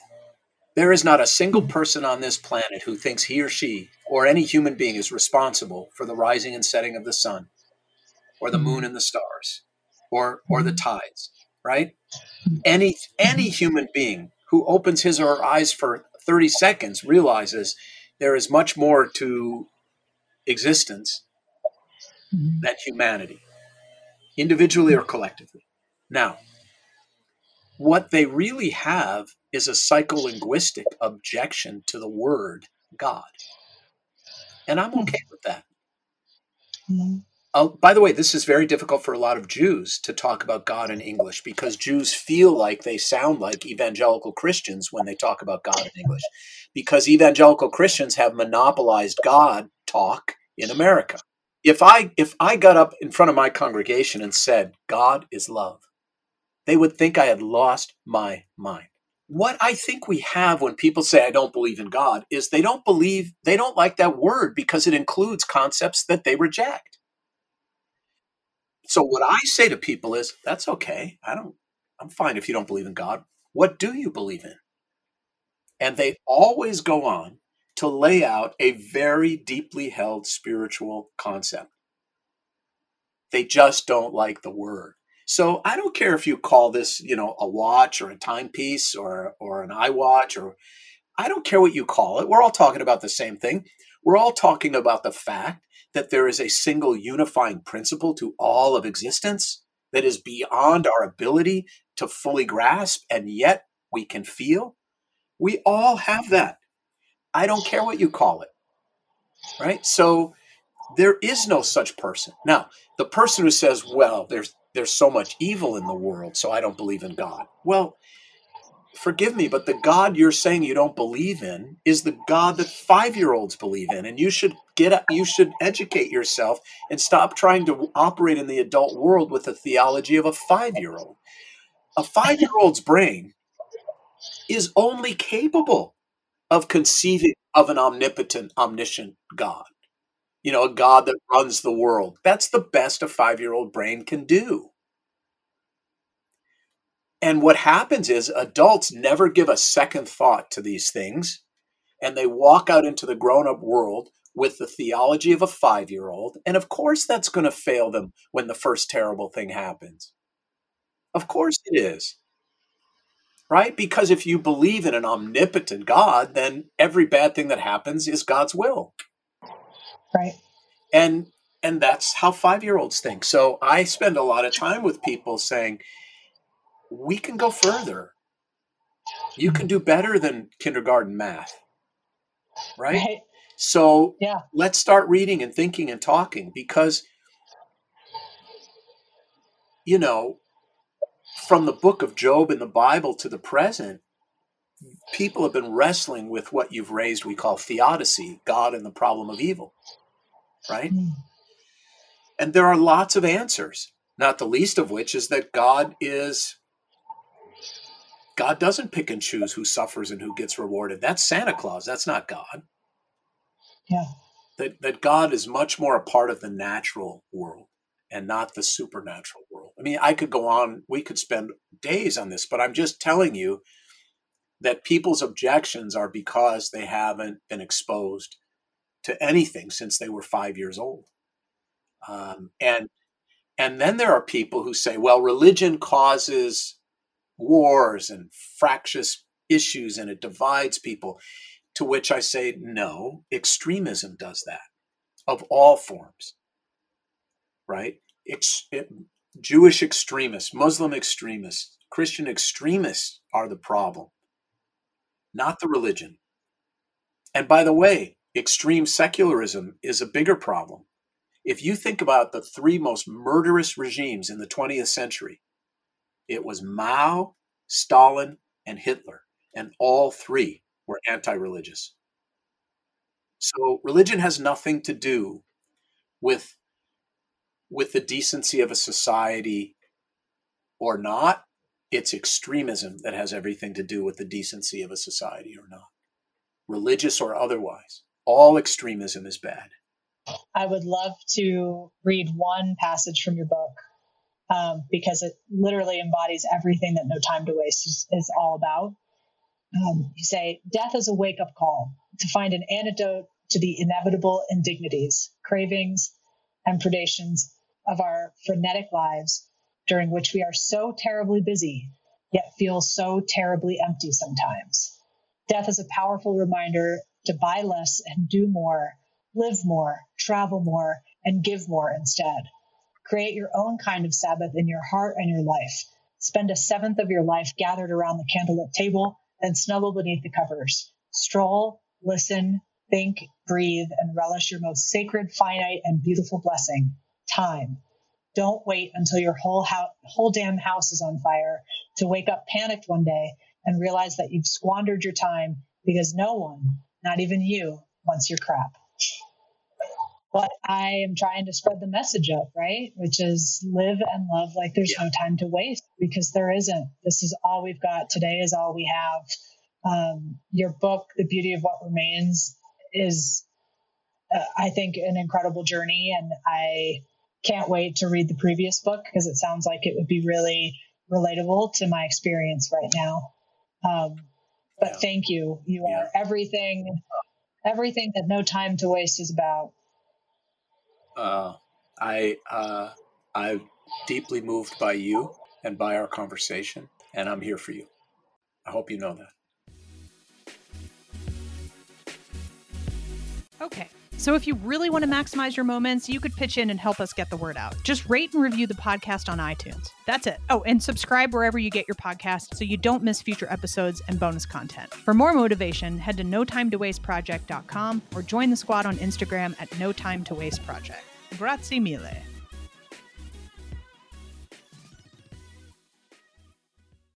There 0.75 0.91
is 0.91 1.03
not 1.03 1.19
a 1.19 1.27
single 1.27 1.63
person 1.63 2.05
on 2.05 2.21
this 2.21 2.37
planet 2.37 2.83
who 2.85 2.95
thinks 2.95 3.23
he 3.23 3.41
or 3.41 3.49
she 3.49 3.89
or 4.09 4.25
any 4.25 4.43
human 4.43 4.75
being 4.75 4.95
is 4.95 5.11
responsible 5.11 5.89
for 5.95 6.05
the 6.05 6.15
rising 6.15 6.55
and 6.55 6.63
setting 6.63 6.95
of 6.95 7.05
the 7.05 7.13
sun 7.13 7.47
or 8.39 8.49
the 8.49 8.57
moon 8.57 8.77
mm-hmm. 8.77 8.85
and 8.85 8.95
the 8.95 9.01
stars 9.01 9.63
or 10.11 10.41
or 10.49 10.63
the 10.63 10.71
mm-hmm. 10.71 10.89
tides, 10.89 11.31
right? 11.63 11.91
Any 12.65 12.95
any 13.17 13.49
human 13.49 13.87
being 13.93 14.31
who 14.49 14.65
opens 14.65 15.03
his 15.03 15.19
or 15.19 15.35
her 15.35 15.43
eyes 15.43 15.71
for 15.71 16.05
30 16.25 16.49
seconds 16.49 17.03
realizes 17.03 17.75
there 18.19 18.35
is 18.35 18.49
much 18.49 18.77
more 18.77 19.07
to 19.07 19.67
existence 20.45 21.23
mm-hmm. 22.33 22.59
than 22.61 22.75
humanity, 22.85 23.41
individually 24.37 24.93
or 24.93 25.03
collectively. 25.03 25.65
Now, 26.09 26.37
what 27.77 28.11
they 28.11 28.25
really 28.25 28.71
have 28.71 29.27
is 29.51 29.67
a 29.67 29.71
psycholinguistic 29.71 30.83
objection 30.99 31.83
to 31.87 31.99
the 31.99 32.09
word 32.09 32.65
God. 32.97 33.23
And 34.67 34.79
I'm 34.79 34.91
hmm. 34.91 34.99
okay 34.99 35.23
with 35.31 35.41
that. 35.43 35.63
Mm-hmm. 36.91 37.17
Oh, 37.55 37.69
by 37.69 37.95
the 37.95 38.01
way, 38.01 38.11
this 38.11 38.35
is 38.35 38.45
very 38.45 38.67
difficult 38.67 39.03
for 39.03 39.13
a 39.13 39.17
lot 39.17 39.37
of 39.37 39.47
Jews 39.47 39.99
to 40.01 40.13
talk 40.13 40.43
about 40.43 40.67
God 40.67 40.91
in 40.91 41.01
English 41.01 41.41
because 41.41 41.75
Jews 41.75 42.13
feel 42.13 42.55
like 42.55 42.83
they 42.83 42.97
sound 42.97 43.39
like 43.39 43.65
evangelical 43.65 44.31
Christians 44.31 44.89
when 44.91 45.05
they 45.05 45.15
talk 45.15 45.41
about 45.41 45.63
God 45.63 45.81
in 45.81 45.99
English 45.99 46.21
because 46.73 47.07
evangelical 47.09 47.69
Christians 47.69 48.15
have 48.15 48.35
monopolized 48.35 49.19
God 49.23 49.69
talk 49.87 50.35
in 50.57 50.71
America. 50.71 51.19
If 51.63 51.83
I 51.83 52.11
if 52.17 52.35
I 52.39 52.55
got 52.55 52.77
up 52.77 52.93
in 53.01 53.11
front 53.11 53.29
of 53.29 53.35
my 53.35 53.49
congregation 53.49 54.21
and 54.21 54.33
said 54.33 54.75
God 54.87 55.25
is 55.31 55.49
love, 55.49 55.81
they 56.67 56.77
would 56.77 56.97
think 56.97 57.17
I 57.17 57.25
had 57.25 57.41
lost 57.41 57.95
my 58.05 58.45
mind. 58.57 58.87
What 59.27 59.57
I 59.61 59.73
think 59.75 60.07
we 60.07 60.19
have 60.19 60.61
when 60.61 60.75
people 60.75 61.03
say 61.03 61.25
I 61.25 61.31
don't 61.31 61.53
believe 61.53 61.79
in 61.79 61.89
God 61.89 62.25
is 62.31 62.49
they 62.49 62.61
don't 62.61 62.85
believe 62.85 63.33
they 63.43 63.57
don't 63.57 63.77
like 63.77 63.97
that 63.97 64.17
word 64.17 64.55
because 64.55 64.87
it 64.87 64.93
includes 64.93 65.43
concepts 65.43 66.05
that 66.05 66.23
they 66.23 66.35
reject. 66.35 66.99
So 68.87 69.03
what 69.03 69.23
I 69.23 69.39
say 69.43 69.69
to 69.69 69.77
people 69.77 70.15
is 70.15 70.33
that's 70.45 70.67
okay. 70.67 71.19
I 71.25 71.35
don't 71.35 71.55
I'm 71.99 72.09
fine 72.09 72.37
if 72.37 72.47
you 72.47 72.53
don't 72.53 72.67
believe 72.67 72.87
in 72.87 72.93
God. 72.95 73.23
What 73.53 73.79
do 73.79 73.93
you 73.95 74.11
believe 74.11 74.45
in? 74.45 74.55
And 75.79 75.97
they 75.97 76.17
always 76.25 76.81
go 76.81 77.05
on 77.05 77.37
to 77.77 77.87
lay 77.87 78.23
out 78.23 78.55
a 78.59 78.71
very 78.71 79.37
deeply 79.37 79.89
held 79.89 80.27
spiritual 80.27 81.11
concept. 81.17 81.71
They 83.31 83.45
just 83.45 83.87
don't 83.87 84.13
like 84.13 84.41
the 84.41 84.51
word. 84.51 84.95
So 85.25 85.61
I 85.63 85.75
don't 85.77 85.95
care 85.95 86.15
if 86.15 86.25
you 86.25 86.37
call 86.37 86.71
this, 86.71 86.99
you 86.99 87.15
know, 87.15 87.35
a 87.39 87.47
watch 87.47 88.01
or 88.01 88.09
a 88.09 88.17
timepiece 88.17 88.95
or 88.95 89.35
or 89.39 89.61
an 89.61 89.69
iWatch 89.69 90.41
or 90.41 90.55
I 91.17 91.27
don't 91.27 91.45
care 91.45 91.61
what 91.61 91.75
you 91.75 91.85
call 91.85 92.19
it. 92.19 92.27
We're 92.27 92.41
all 92.41 92.49
talking 92.49 92.81
about 92.81 93.01
the 93.01 93.09
same 93.09 93.37
thing. 93.37 93.65
We're 94.03 94.17
all 94.17 94.31
talking 94.31 94.75
about 94.75 95.03
the 95.03 95.11
fact 95.11 95.65
that 95.93 96.09
there 96.09 96.27
is 96.27 96.39
a 96.39 96.49
single 96.49 96.95
unifying 96.97 97.61
principle 97.61 98.13
to 98.15 98.33
all 98.39 98.75
of 98.75 98.85
existence 98.85 99.63
that 99.93 100.03
is 100.03 100.17
beyond 100.17 100.87
our 100.87 101.03
ability 101.03 101.65
to 101.97 102.07
fully 102.07 102.45
grasp 102.45 103.03
and 103.09 103.29
yet 103.29 103.65
we 103.91 104.05
can 104.05 104.23
feel. 104.23 104.75
We 105.39 105.61
all 105.65 105.95
have 105.97 106.29
that. 106.29 106.59
I 107.33 107.47
don't 107.47 107.65
care 107.65 107.83
what 107.83 107.99
you 107.99 108.09
call 108.09 108.41
it. 108.41 108.49
Right? 109.59 109.85
So 109.85 110.35
there 110.97 111.17
is 111.21 111.47
no 111.47 111.61
such 111.61 111.97
person. 111.97 112.33
Now, 112.45 112.67
the 112.97 113.05
person 113.05 113.45
who 113.45 113.51
says, 113.51 113.85
"Well, 113.85 114.25
there's 114.29 114.55
there's 114.73 114.91
so 114.91 115.09
much 115.09 115.35
evil 115.39 115.77
in 115.77 115.85
the 115.85 115.93
world, 115.93 116.35
so 116.35 116.51
I 116.51 116.61
don't 116.61 116.77
believe 116.77 117.03
in 117.03 117.15
God." 117.15 117.45
Well, 117.63 117.97
forgive 118.95 119.35
me, 119.35 119.47
but 119.47 119.65
the 119.65 119.75
God 119.75 120.17
you're 120.17 120.31
saying 120.31 120.63
you 120.63 120.73
don't 120.73 120.95
believe 120.95 121.41
in 121.41 121.77
is 121.85 122.03
the 122.03 122.17
God 122.27 122.57
that 122.57 122.67
5-year-olds 122.67 123.55
believe 123.55 123.91
in, 123.91 124.05
and 124.05 124.19
you 124.19 124.29
should 124.29 124.53
get 124.75 124.91
up, 124.91 125.05
you 125.09 125.23
should 125.23 125.53
educate 125.61 126.11
yourself 126.11 126.59
and 126.91 126.99
stop 126.99 127.35
trying 127.35 127.65
to 127.67 127.91
operate 127.95 128.37
in 128.37 128.47
the 128.47 128.59
adult 128.59 128.99
world 128.99 129.31
with 129.31 129.45
the 129.45 129.53
theology 129.53 130.17
of 130.17 130.25
a 130.25 130.31
5-year-old. 130.31 131.15
A 131.97 132.03
5-year-old's 132.03 132.81
brain 132.81 133.33
is 134.49 134.71
only 134.75 135.13
capable 135.13 135.95
of 136.49 136.67
conceiving 136.67 137.33
of 137.53 137.69
an 137.69 137.77
omnipotent, 137.77 138.53
omniscient 138.57 139.15
God. 139.35 139.65
You 140.43 140.51
know, 140.51 140.63
a 140.63 140.73
God 140.73 141.05
that 141.05 141.19
runs 141.31 141.61
the 141.61 141.71
world. 141.71 142.17
That's 142.23 142.49
the 142.49 142.61
best 142.61 143.03
a 143.03 143.07
five 143.07 143.39
year 143.39 143.53
old 143.53 143.73
brain 143.73 144.05
can 144.05 144.25
do. 144.25 144.69
And 147.21 147.41
what 147.41 147.57
happens 147.57 148.09
is 148.09 148.29
adults 148.29 148.91
never 148.93 149.27
give 149.29 149.49
a 149.49 149.57
second 149.57 150.07
thought 150.07 150.49
to 150.51 150.61
these 150.61 150.89
things, 150.89 151.43
and 152.01 152.15
they 152.15 152.25
walk 152.25 152.69
out 152.69 152.85
into 152.85 153.05
the 153.05 153.15
grown 153.15 153.47
up 153.47 153.59
world 153.59 154.09
with 154.33 154.57
the 154.57 154.67
theology 154.67 155.33
of 155.33 155.41
a 155.41 155.47
five 155.47 155.91
year 155.91 156.09
old. 156.09 156.37
And 156.45 156.55
of 156.55 156.69
course, 156.69 157.05
that's 157.05 157.29
going 157.29 157.43
to 157.43 157.51
fail 157.51 157.91
them 157.91 158.13
when 158.31 158.47
the 158.47 158.55
first 158.55 158.89
terrible 158.89 159.29
thing 159.29 159.49
happens. 159.49 160.13
Of 161.13 161.27
course, 161.27 161.59
it 161.65 161.77
is 161.77 162.17
right? 163.49 163.75
Because 163.75 164.11
if 164.11 164.25
you 164.25 164.39
believe 164.39 164.85
in 164.85 164.93
an 164.93 165.05
omnipotent 165.05 165.85
God, 165.85 166.35
then 166.35 166.65
every 166.77 167.05
bad 167.05 167.35
thing 167.35 167.47
that 167.47 167.59
happens 167.59 168.07
is 168.07 168.23
God's 168.23 168.53
will. 168.55 168.93
Right. 170.15 170.33
And 170.93 171.27
and 171.61 171.81
that's 171.81 172.15
how 172.15 172.31
5-year-olds 172.31 173.01
think. 173.01 173.25
So 173.25 173.57
I 173.61 173.83
spend 173.83 174.15
a 174.15 174.23
lot 174.23 174.45
of 174.45 174.55
time 174.55 174.81
with 174.81 175.01
people 175.01 175.37
saying 175.37 175.79
we 176.89 177.17
can 177.17 177.35
go 177.35 177.51
further. 177.51 178.11
You 179.35 179.51
can 179.51 179.67
mm-hmm. 179.67 179.77
do 179.77 179.79
better 179.81 180.17
than 180.17 180.49
kindergarten 180.59 181.17
math. 181.17 181.59
Right? 182.77 182.95
right. 183.05 183.19
So 183.57 184.15
yeah. 184.21 184.41
let's 184.53 184.79
start 184.79 185.09
reading 185.09 185.43
and 185.43 185.53
thinking 185.53 185.91
and 185.91 186.01
talking 186.01 186.51
because 186.55 187.03
you 189.89 189.97
know, 189.97 190.37
from 191.47 191.65
the 191.65 191.73
book 191.73 192.01
of 192.01 192.15
Job 192.15 192.51
in 192.51 192.59
the 192.59 192.67
Bible 192.67 193.13
to 193.15 193.29
the 193.29 193.37
present, 193.37 194.01
people 195.13 195.43
have 195.43 195.53
been 195.53 195.71
wrestling 195.71 196.29
with 196.29 196.53
what 196.53 196.71
you've 196.71 196.91
raised 196.91 197.25
we 197.25 197.35
call 197.35 197.57
theodicy, 197.57 198.41
God 198.45 198.73
and 198.73 198.85
the 198.85 198.91
problem 198.91 199.29
of 199.29 199.39
evil. 199.39 199.73
Right? 200.69 200.93
Mm. 200.93 201.11
And 202.37 202.53
there 202.53 202.67
are 202.67 202.77
lots 202.77 203.15
of 203.15 203.25
answers, 203.25 203.91
not 204.17 204.37
the 204.37 204.47
least 204.47 204.77
of 204.77 204.91
which 204.91 205.15
is 205.15 205.27
that 205.29 205.51
God 205.51 205.95
is 205.99 206.57
God 208.37 208.59
doesn't 208.59 208.93
pick 208.93 209.09
and 209.09 209.21
choose 209.21 209.51
who 209.51 209.65
suffers 209.65 210.11
and 210.11 210.21
who 210.21 210.33
gets 210.33 210.57
rewarded. 210.57 211.01
That's 211.01 211.27
Santa 211.27 211.53
Claus. 211.53 211.85
That's 211.85 212.07
not 212.07 212.29
God. 212.29 212.61
Yeah. 213.89 214.05
That 214.57 214.81
that 214.81 215.01
God 215.01 215.33
is 215.33 215.47
much 215.47 215.79
more 215.79 215.95
a 215.95 216.03
part 216.03 216.29
of 216.29 216.39
the 216.39 216.49
natural 216.49 217.23
world 217.33 217.68
and 218.11 218.27
not 218.27 218.53
the 218.53 218.63
supernatural 218.63 219.43
world. 219.51 219.71
I 219.79 219.83
mean, 219.83 219.99
I 220.01 220.13
could 220.13 220.29
go 220.29 220.47
on, 220.47 220.83
we 220.87 221.01
could 221.01 221.19
spend 221.19 221.51
days 221.81 222.17
on 222.17 222.29
this, 222.29 222.45
but 222.45 222.59
I'm 222.59 222.73
just 222.73 223.01
telling 223.01 223.35
you 223.35 223.61
that 224.61 224.83
people's 224.83 225.21
objections 225.21 225.95
are 225.95 226.09
because 226.09 226.69
they 226.69 226.85
haven't 226.85 227.39
been 227.49 227.61
exposed 227.61 228.37
to 229.03 229.21
anything 229.23 229.69
since 229.69 229.97
they 229.97 230.09
were 230.09 230.21
five 230.21 230.57
years 230.57 230.77
old. 230.77 231.05
Um, 232.07 232.51
and 232.59 232.89
and 233.57 233.79
then 233.81 233.97
there 233.97 234.13
are 234.13 234.23
people 234.23 234.63
who 234.63 234.73
say, 234.73 234.95
well, 234.95 235.21
religion 235.21 235.79
causes 235.79 236.77
wars 237.37 238.09
and 238.09 238.31
fractious 238.57 239.25
issues 239.49 239.97
and 239.97 240.09
it 240.09 240.21
divides 240.21 240.79
people. 240.79 241.19
To 241.75 241.85
which 241.85 242.11
I 242.11 242.19
say, 242.19 242.55
no, 242.59 243.23
extremism 243.31 244.15
does 244.17 244.43
that 244.47 244.61
of 245.27 245.43
all 245.49 245.77
forms 245.77 246.35
right? 247.69 247.95
Ex- 248.27 248.67
Jewish 249.39 249.81
extremists, 249.81 250.53
Muslim 250.53 250.93
extremists, 250.93 251.77
Christian 251.89 252.27
extremists 252.27 253.21
are 253.33 253.47
the 253.47 253.55
problem, 253.55 254.07
not 255.33 255.59
the 255.59 255.67
religion. 255.67 256.17
And 257.33 257.47
by 257.47 257.63
the 257.63 257.73
way, 257.73 258.17
extreme 258.35 258.85
secularism 258.85 259.77
is 259.81 260.01
a 260.01 260.07
bigger 260.07 260.35
problem. 260.35 260.85
If 261.45 261.63
you 261.63 261.75
think 261.75 262.01
about 262.01 262.31
the 262.31 262.41
three 262.41 262.77
most 262.77 263.07
murderous 263.07 263.77
regimes 263.77 264.29
in 264.29 264.39
the 264.39 264.47
20th 264.47 264.87
century, 264.87 265.41
it 266.27 266.43
was 266.43 266.61
Mao, 266.61 267.35
Stalin, 267.67 268.37
and 268.65 268.77
Hitler, 268.77 269.21
and 269.55 269.71
all 269.79 270.11
three 270.11 270.63
were 270.85 270.99
anti 271.07 271.33
religious. 271.33 271.95
So 273.39 273.79
religion 273.83 274.19
has 274.19 274.39
nothing 274.39 274.81
to 274.81 274.93
do 274.93 275.43
with 276.21 276.55
with 277.69 277.93
the 277.93 277.99
decency 277.99 278.61
of 278.61 278.71
a 278.71 278.75
society 278.75 279.75
or 280.79 280.97
not, 280.97 281.43
it's 281.91 282.13
extremism 282.13 282.97
that 283.03 283.13
has 283.13 283.33
everything 283.33 283.73
to 283.75 283.83
do 283.83 284.03
with 284.03 284.17
the 284.17 284.25
decency 284.25 284.81
of 284.81 284.91
a 284.91 284.97
society 284.97 285.55
or 285.57 285.67
not, 285.69 285.87
religious 286.67 287.19
or 287.19 287.35
otherwise. 287.35 288.03
All 288.25 288.57
extremism 288.57 289.25
is 289.25 289.37
bad. 289.37 289.69
I 290.53 290.65
would 290.65 290.83
love 290.83 291.13
to 291.35 291.91
read 292.03 292.29
one 292.35 292.75
passage 292.79 293.23
from 293.23 293.35
your 293.35 293.47
book 293.47 293.71
um, 294.49 294.83
because 294.91 295.23
it 295.23 295.33
literally 295.49 295.99
embodies 295.99 296.45
everything 296.53 296.95
that 296.95 297.07
No 297.07 297.17
Time 297.27 297.45
to 297.47 297.53
Waste 297.55 297.87
is, 297.87 298.07
is 298.11 298.31
all 298.37 298.55
about. 298.55 298.93
Um, 299.75 300.11
you 300.15 300.23
say, 300.23 300.61
Death 300.71 300.95
is 300.95 301.07
a 301.07 301.13
wake 301.13 301.39
up 301.41 301.53
call 301.57 301.93
to 302.19 302.27
find 302.27 302.53
an 302.53 302.63
antidote 302.69 303.25
to 303.51 303.59
the 303.59 303.75
inevitable 303.79 304.43
indignities, 304.49 305.31
cravings, 305.43 306.11
and 306.65 306.81
predations 306.81 307.51
of 307.89 307.99
our 307.99 308.31
frenetic 308.45 308.85
lives 308.93 309.47
during 309.87 310.11
which 310.11 310.31
we 310.33 310.43
are 310.43 310.53
so 310.53 310.93
terribly 310.95 311.41
busy, 311.41 311.89
yet 312.31 312.53
feel 312.59 312.81
so 312.81 313.19
terribly 313.27 313.79
empty 313.83 314.11
sometimes. 314.11 314.95
Death 315.47 315.67
is 315.67 315.79
a 315.79 315.89
powerful 315.89 316.35
reminder 316.35 316.99
to 317.25 317.33
buy 317.33 317.63
less 317.63 317.99
and 318.05 318.29
do 318.29 318.47
more, 318.47 318.93
live 319.33 319.57
more, 319.65 320.01
travel 320.19 320.59
more, 320.59 321.01
and 321.25 321.43
give 321.43 321.67
more 321.67 321.91
instead. 321.91 322.43
Create 323.05 323.33
your 323.33 323.49
own 323.55 323.79
kind 323.83 324.05
of 324.05 324.13
Sabbath 324.13 324.51
in 324.53 324.67
your 324.67 324.83
heart 324.83 325.15
and 325.17 325.27
your 325.27 325.41
life. 325.41 325.85
Spend 326.19 326.51
a 326.51 326.55
seventh 326.55 326.99
of 326.99 327.09
your 327.09 327.23
life 327.23 327.53
gathered 327.57 327.89
around 327.89 328.17
the 328.17 328.29
candlelit 328.31 328.71
table, 328.73 329.19
then 329.41 329.55
snuggle 329.55 329.93
beneath 329.93 330.21
the 330.21 330.29
covers. 330.29 330.93
Stroll, 331.09 331.81
listen, 332.03 332.61
think, 332.91 333.17
breathe, 333.47 333.89
and 333.97 334.15
relish 334.15 334.51
your 334.51 334.59
most 334.59 334.89
sacred, 334.89 335.31
finite, 335.31 335.81
and 335.85 336.03
beautiful 336.03 336.39
blessing 336.43 336.95
time. 337.33 337.77
Don't 338.35 338.65
wait 338.65 338.91
until 338.93 339.19
your 339.19 339.33
whole 339.33 339.63
house, 339.63 339.89
whole 340.03 340.31
damn 340.31 340.57
house 340.57 340.91
is 340.91 341.01
on 341.01 341.19
fire 341.19 341.61
to 341.97 342.07
wake 342.07 342.29
up 342.29 342.45
panicked 342.47 342.85
one 342.87 343.03
day 343.03 343.33
and 343.65 343.81
realize 343.81 344.17
that 344.17 344.29
you've 344.31 344.47
squandered 344.47 345.03
your 345.03 345.13
time 345.13 345.63
because 345.85 346.13
no 346.13 346.35
one, 346.35 346.79
not 347.03 347.19
even 347.19 347.41
you, 347.41 347.79
wants 348.05 348.29
your 348.29 348.37
crap. 348.37 348.71
But 350.31 350.51
I 350.63 351.03
am 351.07 351.15
trying 351.15 351.47
to 351.47 351.53
spread 351.53 351.79
the 351.79 351.87
message 351.87 352.29
of, 352.29 352.51
right? 352.55 352.91
Which 352.95 353.19
is 353.19 353.65
live 353.67 353.97
and 353.99 354.27
love 354.31 354.49
like 354.55 354.73
there's 354.75 354.93
yeah. 354.97 355.05
no 355.05 355.09
time 355.19 355.37
to 355.37 355.47
waste 355.47 355.83
because 355.99 356.31
there 356.31 356.51
isn't. 356.51 356.91
This 357.03 357.23
is 357.23 357.35
all 357.43 357.63
we've 357.63 357.81
got. 357.81 358.11
Today 358.11 358.39
is 358.43 358.53
all 358.53 358.75
we 358.75 358.91
have. 358.93 359.91
Um, 359.91 360.39
your 360.51 360.75
book, 360.79 361.07
The 361.17 361.25
Beauty 361.25 361.53
of 361.53 361.61
What 361.61 361.79
Remains, 361.83 362.55
is, 362.93 363.43
uh, 364.33 364.43
I 364.55 364.69
think, 364.69 364.97
an 364.97 365.17
incredible 365.17 365.63
journey. 365.63 366.15
And 366.15 366.31
I 366.45 367.03
can't 367.43 367.69
wait 367.69 367.97
to 367.97 368.07
read 368.07 368.27
the 368.27 368.35
previous 368.35 368.81
book 368.81 369.03
because 369.05 369.27
it 369.27 369.35
sounds 369.35 369.65
like 369.65 369.81
it 369.83 369.95
would 369.95 370.07
be 370.07 370.21
really 370.25 370.75
relatable 371.11 371.73
to 371.75 371.87
my 371.87 372.05
experience 372.05 372.71
right 372.73 372.91
now. 372.93 373.33
Um, 373.87 374.15
but 374.79 374.91
yeah. 374.93 374.99
thank 374.99 375.29
you. 375.29 375.59
You 375.65 375.85
yeah. 375.87 375.99
are 375.99 376.07
everything, 376.15 377.01
everything 377.65 378.11
that 378.15 378.27
No 378.27 378.41
Time 378.41 378.77
to 378.77 378.89
Waste 378.89 379.19
is 379.19 379.31
about. 379.31 379.71
Uh, 381.17 381.53
I 381.99 382.37
uh, 382.49 382.91
I'm 383.35 383.69
deeply 384.07 384.41
moved 384.41 384.79
by 384.79 384.93
you 384.93 385.33
and 385.63 385.77
by 385.77 385.97
our 385.97 386.07
conversation, 386.07 386.89
and 387.13 387.27
I'm 387.27 387.41
here 387.41 387.57
for 387.57 387.71
you. 387.71 387.87
I 388.65 388.71
hope 388.71 388.89
you 388.89 388.97
know 388.97 389.15
that. 389.15 389.29
Okay. 393.61 393.89
So 394.19 394.35
if 394.35 394.45
you 394.45 394.55
really 394.55 394.89
want 394.89 395.05
to 395.05 395.09
maximize 395.09 395.55
your 395.55 395.63
moments, 395.63 396.09
you 396.09 396.19
could 396.19 396.35
pitch 396.35 396.57
in 396.57 396.69
and 396.69 396.77
help 396.77 396.99
us 396.99 397.13
get 397.13 397.29
the 397.29 397.37
word 397.37 397.55
out. 397.55 397.73
Just 397.83 398.07
rate 398.09 398.33
and 398.33 398.43
review 398.43 398.67
the 398.67 398.73
podcast 398.73 399.29
on 399.29 399.37
iTunes. 399.37 399.91
That's 400.05 400.27
it. 400.27 400.41
Oh, 400.49 400.61
and 400.63 400.83
subscribe 400.83 401.33
wherever 401.33 401.57
you 401.57 401.69
get 401.69 401.87
your 401.87 401.95
podcast 401.95 402.55
so 402.55 402.65
you 402.65 402.75
don't 402.75 403.01
miss 403.01 403.21
future 403.21 403.47
episodes 403.49 404.01
and 404.09 404.19
bonus 404.19 404.45
content. 404.45 404.93
For 404.93 405.13
more 405.13 405.33
motivation, 405.33 405.97
head 405.97 406.17
to 406.17 406.25
notimetowasteproject.com 406.25 408.01
or 408.13 408.21
join 408.21 408.49
the 408.49 408.57
squad 408.57 408.85
on 408.85 408.97
Instagram 408.97 409.55
at 409.57 409.79
no 409.79 409.93
time 409.93 410.25
to 410.25 410.35
waste 410.35 410.65
project. 410.65 411.01
Grazie 411.37 411.79
mille. 411.79 412.28